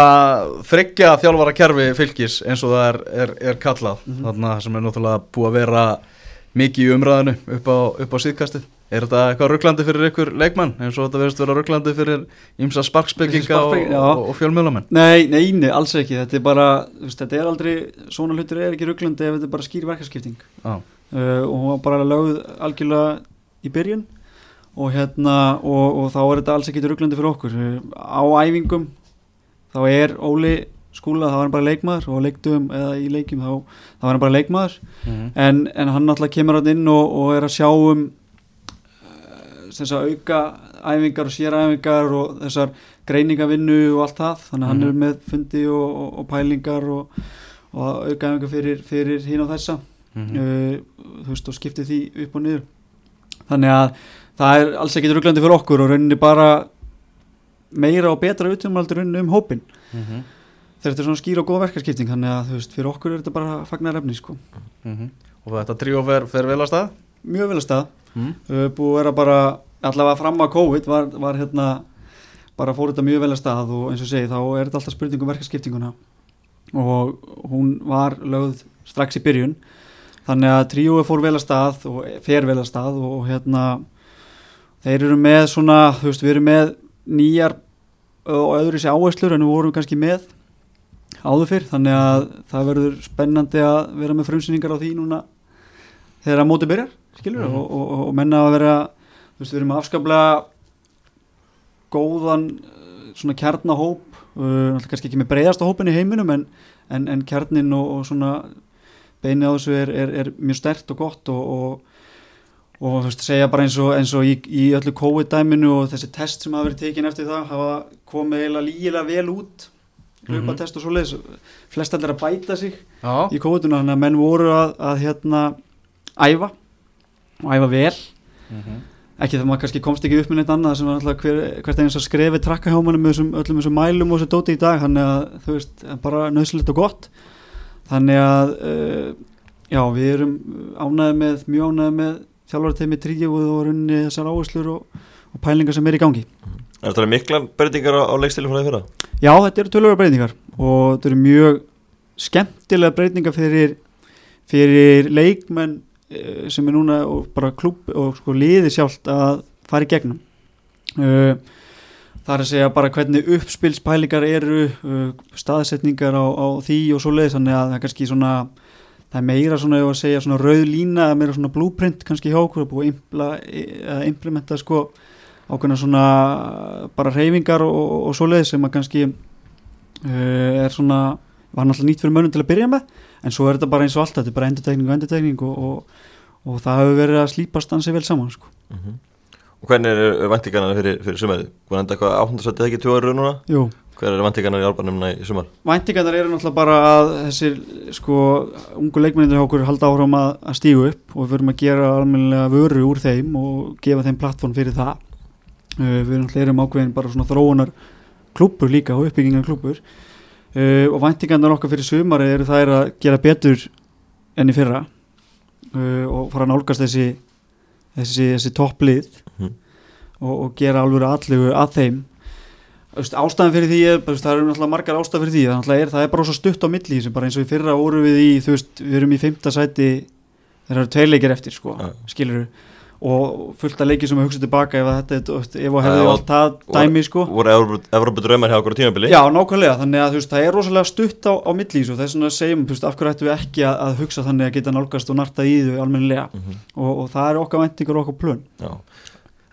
þryggja 0.63 1.07
þjálfara 1.19 1.53
kerfi 1.55 1.85
fylgis 1.97 2.37
eins 2.47 2.61
og 2.63 2.71
það 2.71 2.85
er, 2.85 2.99
er, 3.23 3.31
er 3.51 3.57
kallað. 3.59 3.97
Mm 4.05 4.13
-hmm. 4.13 4.27
þarna 4.27 4.51
sem 4.63 4.75
er 4.75 4.83
náttúrulega 4.85 5.23
búið 5.35 5.47
að 5.49 5.57
vera 5.57 5.81
mikið 6.55 6.85
í 6.85 6.93
umræðinu 6.95 7.33
upp 7.57 7.67
á, 7.67 7.77
á 7.99 8.17
síðkastið. 8.23 8.63
Er 8.91 9.05
þetta 9.05 9.19
eitthvað 9.31 9.51
rugglandi 9.53 9.83
fyrir 9.87 10.09
ykkur 10.09 10.29
leikmann 10.35 10.73
eins 10.83 10.97
og 10.97 11.05
þetta 11.05 11.19
verðist 11.21 11.41
vera 11.41 11.53
rugglandi 11.55 11.93
fyrir 11.95 12.23
ímsa 12.59 12.83
sparkspegginga 12.83 13.59
og, 13.63 13.75
og, 13.95 14.23
og 14.31 14.35
fjölmjölamenn? 14.35 14.89
Nei, 14.91 15.29
neini, 15.31 15.69
alls 15.71 15.95
ekki. 15.95 16.17
Þetta 16.19 16.37
er 16.41 16.43
bara, 16.43 16.65
veist, 16.99 17.21
þetta 17.21 17.39
er 17.39 17.47
aldrei, 17.53 17.75
svona 18.11 18.35
hlutur 18.35 18.59
er 18.59 18.75
ekki 18.75 18.89
rugglandi 18.89 19.29
ef 19.29 19.37
þetta 19.37 19.47
er 19.47 19.53
bara 19.53 19.67
skýr 19.69 19.87
verkarskipting. 19.87 20.35
Ah. 20.65 20.83
Uh, 21.11 21.39
og 21.45 21.55
hún 21.55 21.71
var 21.71 21.79
bara 21.87 22.03
lögð 22.07 22.41
algjörlega 22.59 23.15
í 23.63 23.71
byrjun 23.71 24.03
og 24.75 24.91
hérna, 24.91 25.37
og, 25.63 26.03
og 26.03 26.11
þá 26.11 26.21
er 26.25 26.41
þetta 26.41 26.59
alls 26.59 26.71
ekki 26.71 26.83
rugglandi 26.83 27.19
fyrir 27.19 27.31
okkur. 27.31 27.57
Á 27.95 28.23
æfingum 28.43 28.89
þá 29.71 29.81
er 29.87 30.19
Óli 30.19 30.55
skúla 30.91 31.29
þá 31.31 31.37
var 31.37 31.45
hann 31.45 31.53
bara 31.53 31.67
leikmaður 31.69 32.09
og 32.11 32.23
leiktum 32.25 32.71
eða 32.75 32.95
í 32.99 33.07
leikim 33.11 33.43
þá, 33.43 33.51
þá 33.99 34.03
var 34.03 34.11
hann 34.11 34.23
bara 34.23 34.35
leikmaður 34.35 34.73
mm 34.81 35.11
-hmm. 35.11 35.29
en, 35.35 35.61
en 35.73 35.91
hann 35.95 36.07
náttúrulega 36.07 36.35
kemur 36.35 36.59
hann 36.59 36.67
inn 36.67 36.87
og, 36.91 37.13
og 37.21 37.35
er 37.35 37.47
að 37.47 37.55
sjá 37.55 37.69
um 37.71 38.09
þess 39.71 39.93
að 39.95 40.09
auka 40.11 40.39
æfingar 40.81 41.29
og 41.29 41.35
séræfingar 41.35 42.15
og 42.17 42.41
þessar 42.41 42.73
greiningavinnu 43.07 43.79
og 43.95 44.03
allt 44.05 44.17
það 44.17 44.43
þannig 44.49 44.67
að 44.67 44.67
mm 44.67 44.69
hann 44.71 44.83
er 44.83 44.91
mhm. 44.91 44.99
með 45.03 45.15
fundi 45.29 45.63
og, 45.67 45.95
og, 46.01 46.19
og 46.19 46.27
pælingar 46.27 46.89
og 46.91 47.21
auka 47.73 48.31
æfingar 48.31 48.51
fyrir, 48.51 48.83
fyrir 48.83 49.25
hín 49.25 49.41
og 49.45 49.49
þessa 49.49 49.79
mm 50.13 50.27
-hmm. 50.27 50.37
uh, 50.39 51.23
þú 51.25 51.29
veist 51.29 51.47
og 51.47 51.53
skipti 51.53 51.83
því 51.83 51.99
upp 52.25 52.35
og 52.35 52.41
niður 52.41 52.61
þannig 53.49 53.69
að 53.69 53.95
það 54.37 54.61
er 54.61 54.75
alls 54.81 54.97
ekkit 54.97 55.15
rugglandi 55.15 55.41
fyrir 55.41 55.57
okkur 55.57 55.81
og 55.81 55.89
rauninni 55.89 56.15
bara 56.15 56.67
meira 57.71 58.11
og 58.11 58.19
betra 58.19 58.51
utumhaldur 58.51 58.99
um 58.99 59.29
hópin 59.29 59.61
mm 59.93 59.99
-hmm. 59.99 60.21
þetta 60.83 60.99
er 60.99 61.03
svona 61.03 61.21
skýr 61.23 61.39
og 61.39 61.47
góð 61.47 61.59
verkarskipting 61.59 62.09
þannig 62.09 62.29
að 62.29 62.45
þú 62.47 62.53
veist, 62.53 62.73
fyrir 62.73 62.87
okkur 62.87 63.11
er 63.11 63.17
þetta 63.17 63.31
bara 63.31 63.65
fagnar 63.65 63.95
efni 63.95 64.13
sko. 64.13 64.37
mm 64.83 64.97
-hmm. 64.97 65.09
Og 65.45 65.53
þetta 65.53 65.73
tríó 65.73 66.05
fer, 66.05 66.27
fer 66.27 66.45
vel 66.45 66.61
að 66.61 66.67
stað? 66.67 66.89
Mjög 67.25 67.47
vel 67.47 67.57
að 67.57 67.63
stað 67.63 67.87
mm. 68.15 68.31
Búið 68.77 68.91
að 68.91 68.97
vera 68.99 69.15
bara, 69.15 69.39
allavega 69.81 70.19
fram 70.19 70.43
að 70.43 70.53
COVID 70.57 70.89
var, 70.91 71.09
var 71.25 71.39
hérna 71.39 71.67
bara 72.59 72.75
fór 72.77 72.91
þetta 72.91 73.05
mjög 73.05 73.23
vel 73.23 73.31
að 73.33 73.39
stað 73.39 73.71
og 73.73 73.91
eins 73.91 74.03
og 74.03 74.09
segi 74.11 74.29
þá 74.29 74.39
er 74.39 74.67
þetta 74.67 74.81
alltaf 74.81 74.95
spurning 74.95 75.23
um 75.23 75.31
verkarskiptinguna 75.31 75.93
og 76.77 77.15
hún 77.51 77.71
var 77.87 78.17
lögð 78.21 78.61
strax 78.87 79.17
í 79.19 79.23
byrjun. 79.23 79.55
Þannig 80.27 80.53
að 80.53 80.67
tríói 80.75 81.05
fór 81.07 81.23
vel 81.23 81.33
að 81.33 81.43
stað 81.43 81.87
og 81.89 82.05
fer 82.23 82.45
vel 82.47 82.59
að 82.61 82.69
stað 82.69 82.99
og 83.01 83.25
hérna 83.27 83.63
þeir 84.85 85.07
eru 85.07 85.17
með 85.19 85.41
svona, 85.51 85.79
þú 85.97 86.11
veist, 86.11 86.23
við 86.23 86.33
erum 86.35 86.47
með 86.47 86.75
nýjar 87.09 87.57
og 88.29 88.53
öðru 88.59 88.79
sér 88.81 88.93
áherslur 88.93 89.35
en 89.35 89.43
við 89.43 89.53
vorum 89.55 89.75
kannski 89.75 89.97
með 89.99 90.29
áður 91.25 91.49
fyrr. 91.49 91.67
Þannig 91.73 91.97
að 91.97 92.27
það 92.53 92.71
verður 92.71 92.97
spennandi 93.07 93.65
að 93.65 93.79
vera 94.03 94.17
með 94.17 94.29
frumsýningar 94.29 94.75
á 94.77 94.81
því 94.81 94.93
núna 94.99 95.23
þegar 96.21 96.43
að 96.43 96.51
móti 96.53 96.69
byrjar 96.69 96.91
skilur, 97.19 97.45
mm. 97.45 97.55
og, 97.55 97.67
og, 97.67 97.93
og 98.07 98.15
menna 98.17 98.45
að 98.45 98.55
vera 98.57 98.75
þú 99.35 99.43
veist 99.43 99.53
við 99.53 99.61
erum 99.61 99.75
afskaplega 99.75 100.31
góðan 101.91 102.47
svona 103.17 103.37
kjarnahóp 103.37 104.19
uh, 104.39 104.79
kannski 104.87 105.09
ekki 105.09 105.19
með 105.19 105.31
breyðasta 105.33 105.67
hópin 105.67 105.91
í 105.91 105.95
heiminum 105.95 106.31
en, 106.33 106.47
en, 106.89 107.07
en 107.11 107.23
kjarnin 107.27 107.73
og, 107.75 107.95
og 107.97 108.05
svona 108.07 108.33
beinið 109.21 109.51
á 109.51 109.53
þessu 109.55 109.77
er, 109.77 109.95
er, 110.03 110.13
er 110.23 110.31
mjög 110.39 110.61
stert 110.61 110.93
og 110.93 111.01
gott 111.01 111.33
og 111.33 111.81
og 112.81 113.03
þú 113.03 113.09
veist, 113.11 113.21
segja 113.21 113.49
bara 113.51 113.67
eins 113.67 113.75
og, 113.77 113.91
eins 113.93 114.11
og 114.17 114.25
í, 114.25 114.31
í 114.49 114.71
öllu 114.73 114.93
COVID-dæminu 114.97 115.69
og 115.75 115.91
þessi 115.91 116.07
test 116.15 116.41
sem 116.41 116.55
hafa 116.57 116.65
verið 116.65 116.79
tekinn 116.79 117.09
eftir 117.11 117.27
það 117.29 117.51
hafa 117.51 117.75
komið 118.09 118.41
eiginlega 118.41 118.65
lígilega 118.65 119.09
vel 119.11 119.33
út 119.35 119.67
hlupatest 120.29 120.77
og 120.77 120.85
svoleiðis 120.85 121.13
flest 121.73 121.93
allir 121.97 122.15
að 122.15 122.23
bæta 122.23 122.57
sig 122.57 122.73
Já. 123.01 123.29
í 123.29 123.41
COVID-una 123.41 123.83
þannig 123.83 123.93
að 123.95 124.01
menn 124.01 124.17
voru 124.17 124.49
að, 124.53 124.73
að 124.81 125.03
hérna 125.03 125.43
æfa 126.17 126.49
og 127.43 127.53
æfa 127.55 127.69
vel 127.71 127.97
mm 128.49 128.61
-hmm. 128.61 128.79
ekki 129.19 129.37
þegar 129.37 129.47
maður 129.49 129.61
kannski 129.61 129.81
komst 129.81 130.05
ekki 130.05 130.19
upp 130.19 130.29
með 130.29 130.37
neitt 130.37 130.53
annað 130.55 130.77
sem 130.77 130.87
var 130.87 130.95
alltaf 130.95 131.21
hver, 131.21 131.61
hvert 131.63 131.79
einhvers 131.79 131.99
að 131.99 132.07
skrefi 132.07 132.39
trakkahjámanum 132.39 133.01
með 133.01 133.11
þessum, 133.11 133.33
öllum 133.33 133.59
þessum 133.59 133.77
mælum 133.79 134.11
og 134.11 134.19
þessu 134.19 134.29
dóti 134.29 134.51
í 134.53 134.61
dag 134.61 134.81
þannig 134.81 135.03
að 135.03 135.21
þú 135.45 135.51
veist, 135.53 135.85
bara 136.01 136.29
nöðsilegt 136.31 136.69
og 136.69 136.75
gott 136.75 137.09
þannig 137.89 138.17
að 138.17 138.49
uh, 138.71 139.13
já, 139.69 139.81
við 139.93 140.13
erum 140.13 140.33
ánæðið 140.77 141.15
með, 141.15 141.43
mjög 141.47 141.71
ánæðið 141.71 141.95
með 142.01 142.13
þjálfur 142.51 142.77
þeim 142.79 142.93
í 142.93 143.01
tríu 143.05 143.29
og 143.31 143.65
runni 143.67 144.03
þessar 144.05 144.27
áherslur 144.31 144.67
og, 144.67 145.03
og 145.31 145.41
pælingar 145.41 145.73
sem 145.73 145.87
er 145.87 145.95
í 145.95 146.03
gangi 146.03 146.25
Er 146.81 146.95
þetta 146.95 147.05
mikla 147.05 147.39
breytingar 147.45 147.93
á, 147.93 148.09
á 148.09 148.15
leikstilum 148.17 148.49
frá 148.49 148.57
því 148.57 148.65
fyrra? 148.65 148.81
Já, 149.21 149.33
þetta 149.37 149.61
eru 149.61 149.71
tölur 149.75 149.97
breytingar 149.99 150.31
og 150.57 150.95
þetta 150.95 151.09
eru 151.11 151.17
mjög 151.21 151.59
skemmtilega 152.21 152.95
breytinga 152.97 153.33
fyrir, 153.35 153.75
fyrir 154.49 155.09
leikmenn 155.13 155.75
sem 156.51 156.67
er 156.67 156.75
núna 156.75 157.01
og 157.07 157.31
bara 157.35 157.53
klúb 157.55 157.89
og 157.95 158.17
sko 158.19 158.35
liði 158.35 158.71
sjálft 158.73 159.07
að 159.11 159.43
fara 159.69 159.87
í 159.87 159.91
gegnum. 159.91 160.19
Uh, 160.97 161.37
það 162.25 162.33
er 162.35 162.43
að 162.43 162.49
segja 162.49 162.71
bara 162.75 162.91
hvernig 162.93 163.29
uppspilspælingar 163.37 164.25
eru 164.27 164.65
uh, 164.67 165.11
staðsetningar 165.39 166.17
á, 166.17 166.25
á 166.27 166.47
því 166.65 166.79
og 166.95 167.03
svo 167.03 167.13
leiðis 167.15 167.37
þannig 167.37 167.55
að 167.55 167.63
það 167.63 167.77
er 167.77 167.83
kannski 167.85 168.09
svona 168.09 168.33
það 169.11 169.19
er 169.21 169.25
meira 169.27 169.59
svona 169.59 169.79
að 169.83 169.95
segja 169.99 170.21
svona 170.23 170.39
rauð 170.41 170.65
lína 170.67 171.07
meira 171.19 171.35
svona 171.35 171.51
blúprint 171.51 172.05
kannski 172.07 172.31
hjá 172.31 172.39
okkur 172.41 172.65
að 172.65 172.69
búið 172.71 173.23
að 173.23 174.05
implementa 174.07 174.59
sko 174.59 174.85
ákveðna 175.51 175.79
svona 175.79 176.03
bara 176.95 177.11
reyfingar 177.11 177.63
og, 177.65 178.07
og 178.07 178.15
svo 178.15 178.29
leiðis 178.31 178.53
sem 178.53 178.67
að 178.67 178.73
kannski 178.77 179.07
uh, 179.07 180.63
er 180.63 180.71
svona 180.75 181.01
var 181.51 181.67
náttúrulega 181.67 181.89
nýtt 181.89 182.03
fyrir 182.05 182.15
mönnum 182.15 182.31
til 182.31 182.43
að 182.43 182.51
byrja 182.53 182.69
með 182.71 183.00
en 183.23 183.35
svo 183.35 183.47
er 183.47 183.59
þetta 183.59 183.69
bara 183.71 183.87
eins 183.87 183.95
og 183.97 184.05
allt, 184.05 184.17
þetta 184.17 184.31
er 184.31 184.37
bara 184.39 184.49
endutekning 184.51 184.89
og 184.89 184.95
endutekning 184.97 185.45
og, 185.47 185.63
og, 185.67 186.01
og 186.47 186.59
það 186.63 186.81
hefur 186.81 186.99
verið 186.99 187.21
að 187.21 187.31
slípast 187.35 187.73
ansið 187.77 187.97
vel 187.99 188.03
saman 188.07 188.33
sko. 188.33 188.47
mm 188.69 188.77
-hmm. 188.77 188.99
Og 189.61 189.69
hvernig 189.69 189.91
eru 189.93 190.29
vantingarna 190.29 190.73
fyrir, 190.73 191.03
fyrir 191.05 191.17
sumæði? 191.21 191.43
Hvað 191.69 191.77
er 191.77 191.83
þetta 191.83 191.93
eitthvað 191.93 192.19
áttundasættið 192.21 192.65
ekki 192.65 192.81
tjóður 192.81 193.03
eru 193.03 193.13
núna? 193.13 193.33
Jú. 193.47 193.69
Hver 194.01 194.15
eru 194.15 194.23
vantingarna 194.25 194.57
í 194.57 194.65
álbarnumna 194.65 195.09
í 195.13 195.25
sumar? 195.27 195.45
Vantingarna 195.69 196.13
eru 196.17 196.31
náttúrulega 196.31 196.57
bara 196.57 196.77
að 196.87 197.09
þessir 197.27 197.59
sko 197.93 198.15
ungu 198.81 199.03
leikmennir 199.03 199.37
hjá 199.37 199.43
okkur 199.45 199.65
halda 199.67 199.91
áhrám 199.91 200.15
að, 200.17 200.29
að 200.41 200.57
stígu 200.57 200.87
upp 200.89 201.13
og 201.13 201.27
við 201.27 201.33
verum 201.35 201.51
að 201.53 201.59
gera 201.61 201.91
almennilega 201.99 202.47
vöru 202.49 202.85
úr 202.89 203.01
þeim 203.03 203.35
og 203.37 203.75
gefa 203.85 204.05
þeim 204.07 204.17
plattform 204.23 204.55
fyrir 204.57 204.73
það 204.73 204.95
uh, 204.95 206.01
við 206.01 206.15
náttúrulega 206.15 206.45
erum 206.47 206.63
ákveðin 206.65 206.95
bara 206.97 207.13
svona 207.13 207.29
þróunar 207.29 207.73
klúpur 208.33 208.73
líka 208.73 208.97
og 208.97 209.11
uppbyggingar 209.11 209.45
klúpur 209.45 209.77
uh, 210.55 210.87
og 210.91 210.99
vantingarna 211.03 211.51
okkar 211.55 211.71
fyrir 211.73 211.87
sumari 211.87 212.29
eru 212.35 212.45
það 212.47 212.61
er 212.65 212.71
að 212.77 212.91
gera 213.03 213.17
betur 213.23 213.65
enn 214.37 214.49
í 214.51 214.55
fyrra 214.55 214.83
uh, 214.85 216.05
og 216.07 216.29
fara 216.33 216.45
að 216.47 216.51
nálgast 216.53 216.83
þessi 216.85 217.07
þessi, 217.97 218.29
þessi 218.37 218.53
topplið 218.55 219.09
Mhm. 219.39 219.51
og, 220.21 220.33
og 220.45 220.55
gera 220.59 220.81
alveg 220.85 221.01
allegu 221.07 221.51
að 221.57 221.71
þeim. 221.79 221.99
Ástæðan 222.91 223.53
fyrir 223.55 223.69
því 223.71 223.77
er, 223.87 223.99
það 224.03 224.33
eru 224.35 224.47
náttúrulega 224.49 224.69
margar 224.69 224.97
ástæðan 224.99 225.21
fyrir 225.23 225.33
því. 225.33 225.43
Það 225.65 225.77
er, 225.81 225.91
það 225.93 226.03
er 226.03 226.09
bara 226.11 226.25
svo 226.27 226.33
stutt 226.35 226.65
á 226.67 226.67
milli 226.69 226.97
sem 227.01 227.13
bara 227.15 227.25
eins 227.29 227.37
og 227.39 227.45
í 227.45 227.49
fyrra 227.49 227.75
voru 227.79 228.01
við 228.03 228.17
í 228.19 228.31
þú 228.43 228.51
veist, 228.57 228.81
við 228.83 228.97
erum 228.99 229.15
í 229.15 229.19
fymta 229.21 229.53
sæti. 229.55 229.87
Þegar 230.67 230.75
það 230.75 230.81
eru 230.81 230.91
tveirleikir 230.97 231.33
eftir 231.37 231.55
sko, 231.55 231.77
Ja. 231.79 231.89
Og 233.01 233.55
fullt 233.57 233.79
að 233.81 233.87
leiki 233.89 234.07
sem 234.07 234.19
að 234.21 234.27
hugsa 234.27 234.39
tilbaka 234.43 234.77
ef 234.77 234.87
að 234.91 234.97
þetta, 235.09 235.37
ef 235.57 235.73
að 235.79 235.85
hefði 235.87 236.03
allt 236.11 236.27
það 236.29 236.51
dæmi 236.75 237.01
sko 237.07 237.23
Voru 237.31 237.53
Evrópu 237.97 238.21
draumar 238.21 238.51
hjá 238.53 238.57
okkur 238.61 238.75
á 238.75 238.79
tímabili? 238.81 239.09
Já, 239.09 239.21
nákvæmlega, 239.33 239.77
þannig 239.79 240.03
að 240.03 240.11
þú 240.13 240.19
veist, 240.19 240.29
það 240.35 240.45
er 240.45 240.53
rosalega 240.57 240.89
stutt 240.91 241.25
á, 241.25 241.33
á 241.41 241.51
milli 241.57 241.81
og 241.81 241.97
það 241.97 242.05
er 242.05 242.11
svona 242.13 242.29
að 242.29 242.35
segjum, 242.37 242.65
þú 242.69 242.75
veist, 242.75 242.85
af 242.91 242.97
hverju 242.99 243.13
ættum 243.15 243.27
við 243.27 243.33
ekki 243.39 243.65
að, 243.65 243.75
að 243.87 243.97
hugsa 244.03 244.25
þannig 244.27 244.45
að 244.45 244.53
geta 244.59 244.73
nálgast 244.77 245.09
og 245.09 245.17
narta 245.17 245.47
í 245.49 245.55
þau 245.65 245.81
almennilega 245.85 246.27
Mhm. 246.31 246.59
og, 246.77 246.91
og 247.01 247.09
það 247.15 247.29
er 247.31 247.39
okkar 247.41 247.63
væntingur 247.65 247.97
og 247.97 248.05
okkar 248.05 248.19
plön 248.21 248.43
Já. 248.61 248.71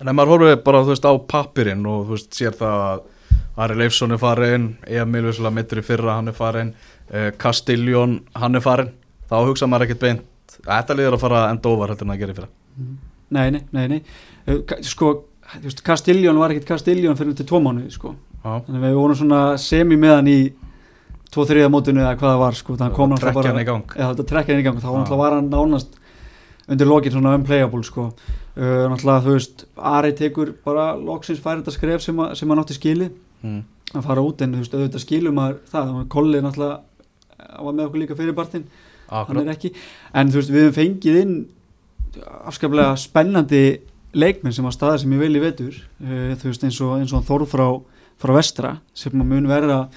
En 0.00 0.08
ef 0.12 0.14
maður 0.14 0.34
horfið 0.36 0.62
bara, 0.68 0.84
þú 0.84 0.92
veist, 0.92 1.08
á 1.08 1.12
pappirinn 1.32 1.86
og 1.88 2.04
þú 2.06 2.14
veist, 2.18 2.30
sér 2.36 2.52
það 2.60 2.84
að 2.84 3.00
Ari 3.58 3.74
Leifsson 3.80 4.12
er 4.14 4.18
farin, 4.22 4.68
Emil 4.86 5.24
Vissula 5.26 5.50
mittur 5.50 5.80
í 5.80 5.82
fyrra, 5.88 6.14
hann 6.20 6.28
er 6.30 6.36
farin, 6.36 6.74
uh, 7.10 7.30
Castiljón, 7.40 8.20
hann 8.38 8.54
er 8.54 8.62
farin, 8.62 8.92
þá 9.30 9.34
hugsa 9.48 9.66
maður 9.66 9.88
ekkert 9.88 10.04
beint, 10.04 10.22
þetta 10.68 10.94
liður 10.94 11.16
að 11.16 11.24
fara 11.24 11.40
enda 11.50 11.72
ofar 11.72 11.90
heldur 11.90 12.06
en 12.06 12.14
að 12.14 12.20
gera 12.22 12.32
í 12.36 12.38
fyrra. 12.38 12.48
Nei, 13.36 13.50
nei, 13.54 13.62
nei, 13.76 13.84
nei. 13.92 14.00
Sko, 14.86 15.12
Castiljón 15.84 16.40
var 16.40 16.54
ekkit 16.54 16.68
Castiljón 16.68 17.18
fyrir 17.18 17.36
til 17.36 17.48
tvo 17.48 17.60
mánuði, 17.64 17.92
sko. 17.92 18.14
Já, 18.38 18.58
þannig 18.64 18.80
að 18.80 18.86
við 18.86 18.98
vorum 19.00 19.18
svona 19.18 19.42
semi 19.60 19.98
með 20.00 20.14
hann 20.14 20.32
í 20.32 20.40
tvo 21.32 21.44
þriða 21.48 21.70
mótinu 21.72 22.04
eða 22.04 22.16
hvað 22.16 22.32
það 22.32 22.42
var, 22.42 22.58
sko. 22.58 22.76
Þannig 22.80 22.98
kom 22.98 23.14
trekja 23.14 23.32
náttúrulega 23.32 23.54
hann 23.54 23.62
í 23.64 23.68
gang. 23.68 23.94
Já, 23.94 24.04
þetta 24.10 24.28
trekkja 24.32 24.54
hann 24.54 24.62
í 24.62 24.66
gang, 24.68 24.82
þá 24.82 24.90
náttúrulega 24.90 25.22
var 25.22 25.38
hann 25.38 25.50
nánast 25.52 25.98
undir 26.68 26.88
lokin 26.88 27.14
svona 27.14 27.34
unplayable 27.38 27.84
sko. 27.86 28.10
Uh, 28.58 28.84
náttúrulega 28.92 29.24
þú 29.24 29.34
veist 29.36 29.64
Ari 29.76 30.12
tekur 30.18 30.52
bara 30.64 30.90
loksins 30.98 31.40
færi 31.42 31.62
þetta 31.62 31.74
skref 31.74 32.04
sem, 32.04 32.20
að, 32.20 32.34
sem 32.40 32.52
hann 32.52 32.62
átti 32.62 32.76
skili. 32.76 33.10
Mm. 33.38 33.60
að 33.94 34.04
fara 34.04 34.22
út 34.26 34.42
en 34.42 34.56
þú 34.56 34.64
veist 34.64 34.72
auðvitað 34.74 35.02
skilum 35.04 35.36
maður 35.38 35.60
það, 35.70 35.92
Kolli 36.12 36.40
náttúrulega 36.44 36.80
hann 37.38 37.68
var 37.68 37.76
með 37.76 37.84
okkur 37.86 38.02
líka 38.02 38.18
fyrir 38.18 38.36
partinn. 38.36 38.66
Hann 39.08 39.22
akkurat. 39.22 39.46
er 39.46 39.54
ekki, 39.54 39.70
en 40.20 40.32
þú 40.32 40.40
veist 40.40 40.52
við 40.52 40.66
höfum 40.66 40.76
fengið 40.76 41.20
inn 41.22 41.36
afskaplega 42.48 42.96
spennandi 42.96 43.62
leikmenn 44.14 44.52
sem 44.56 44.64
að 44.68 44.72
staða 44.76 44.98
sem 45.02 45.12
ég 45.12 45.18
vil 45.20 45.36
í 45.36 45.42
vetur 45.42 45.74
uh, 46.02 46.34
þú 46.40 46.44
veist 46.50 46.64
eins 46.64 46.80
og, 46.80 46.94
eins 47.00 47.12
og 47.12 47.24
Þórð 47.28 47.50
frá, 47.52 47.66
frá 48.18 48.32
vestra 48.34 48.76
sem 48.94 49.12
mun 49.18 49.46
verða 49.50 49.88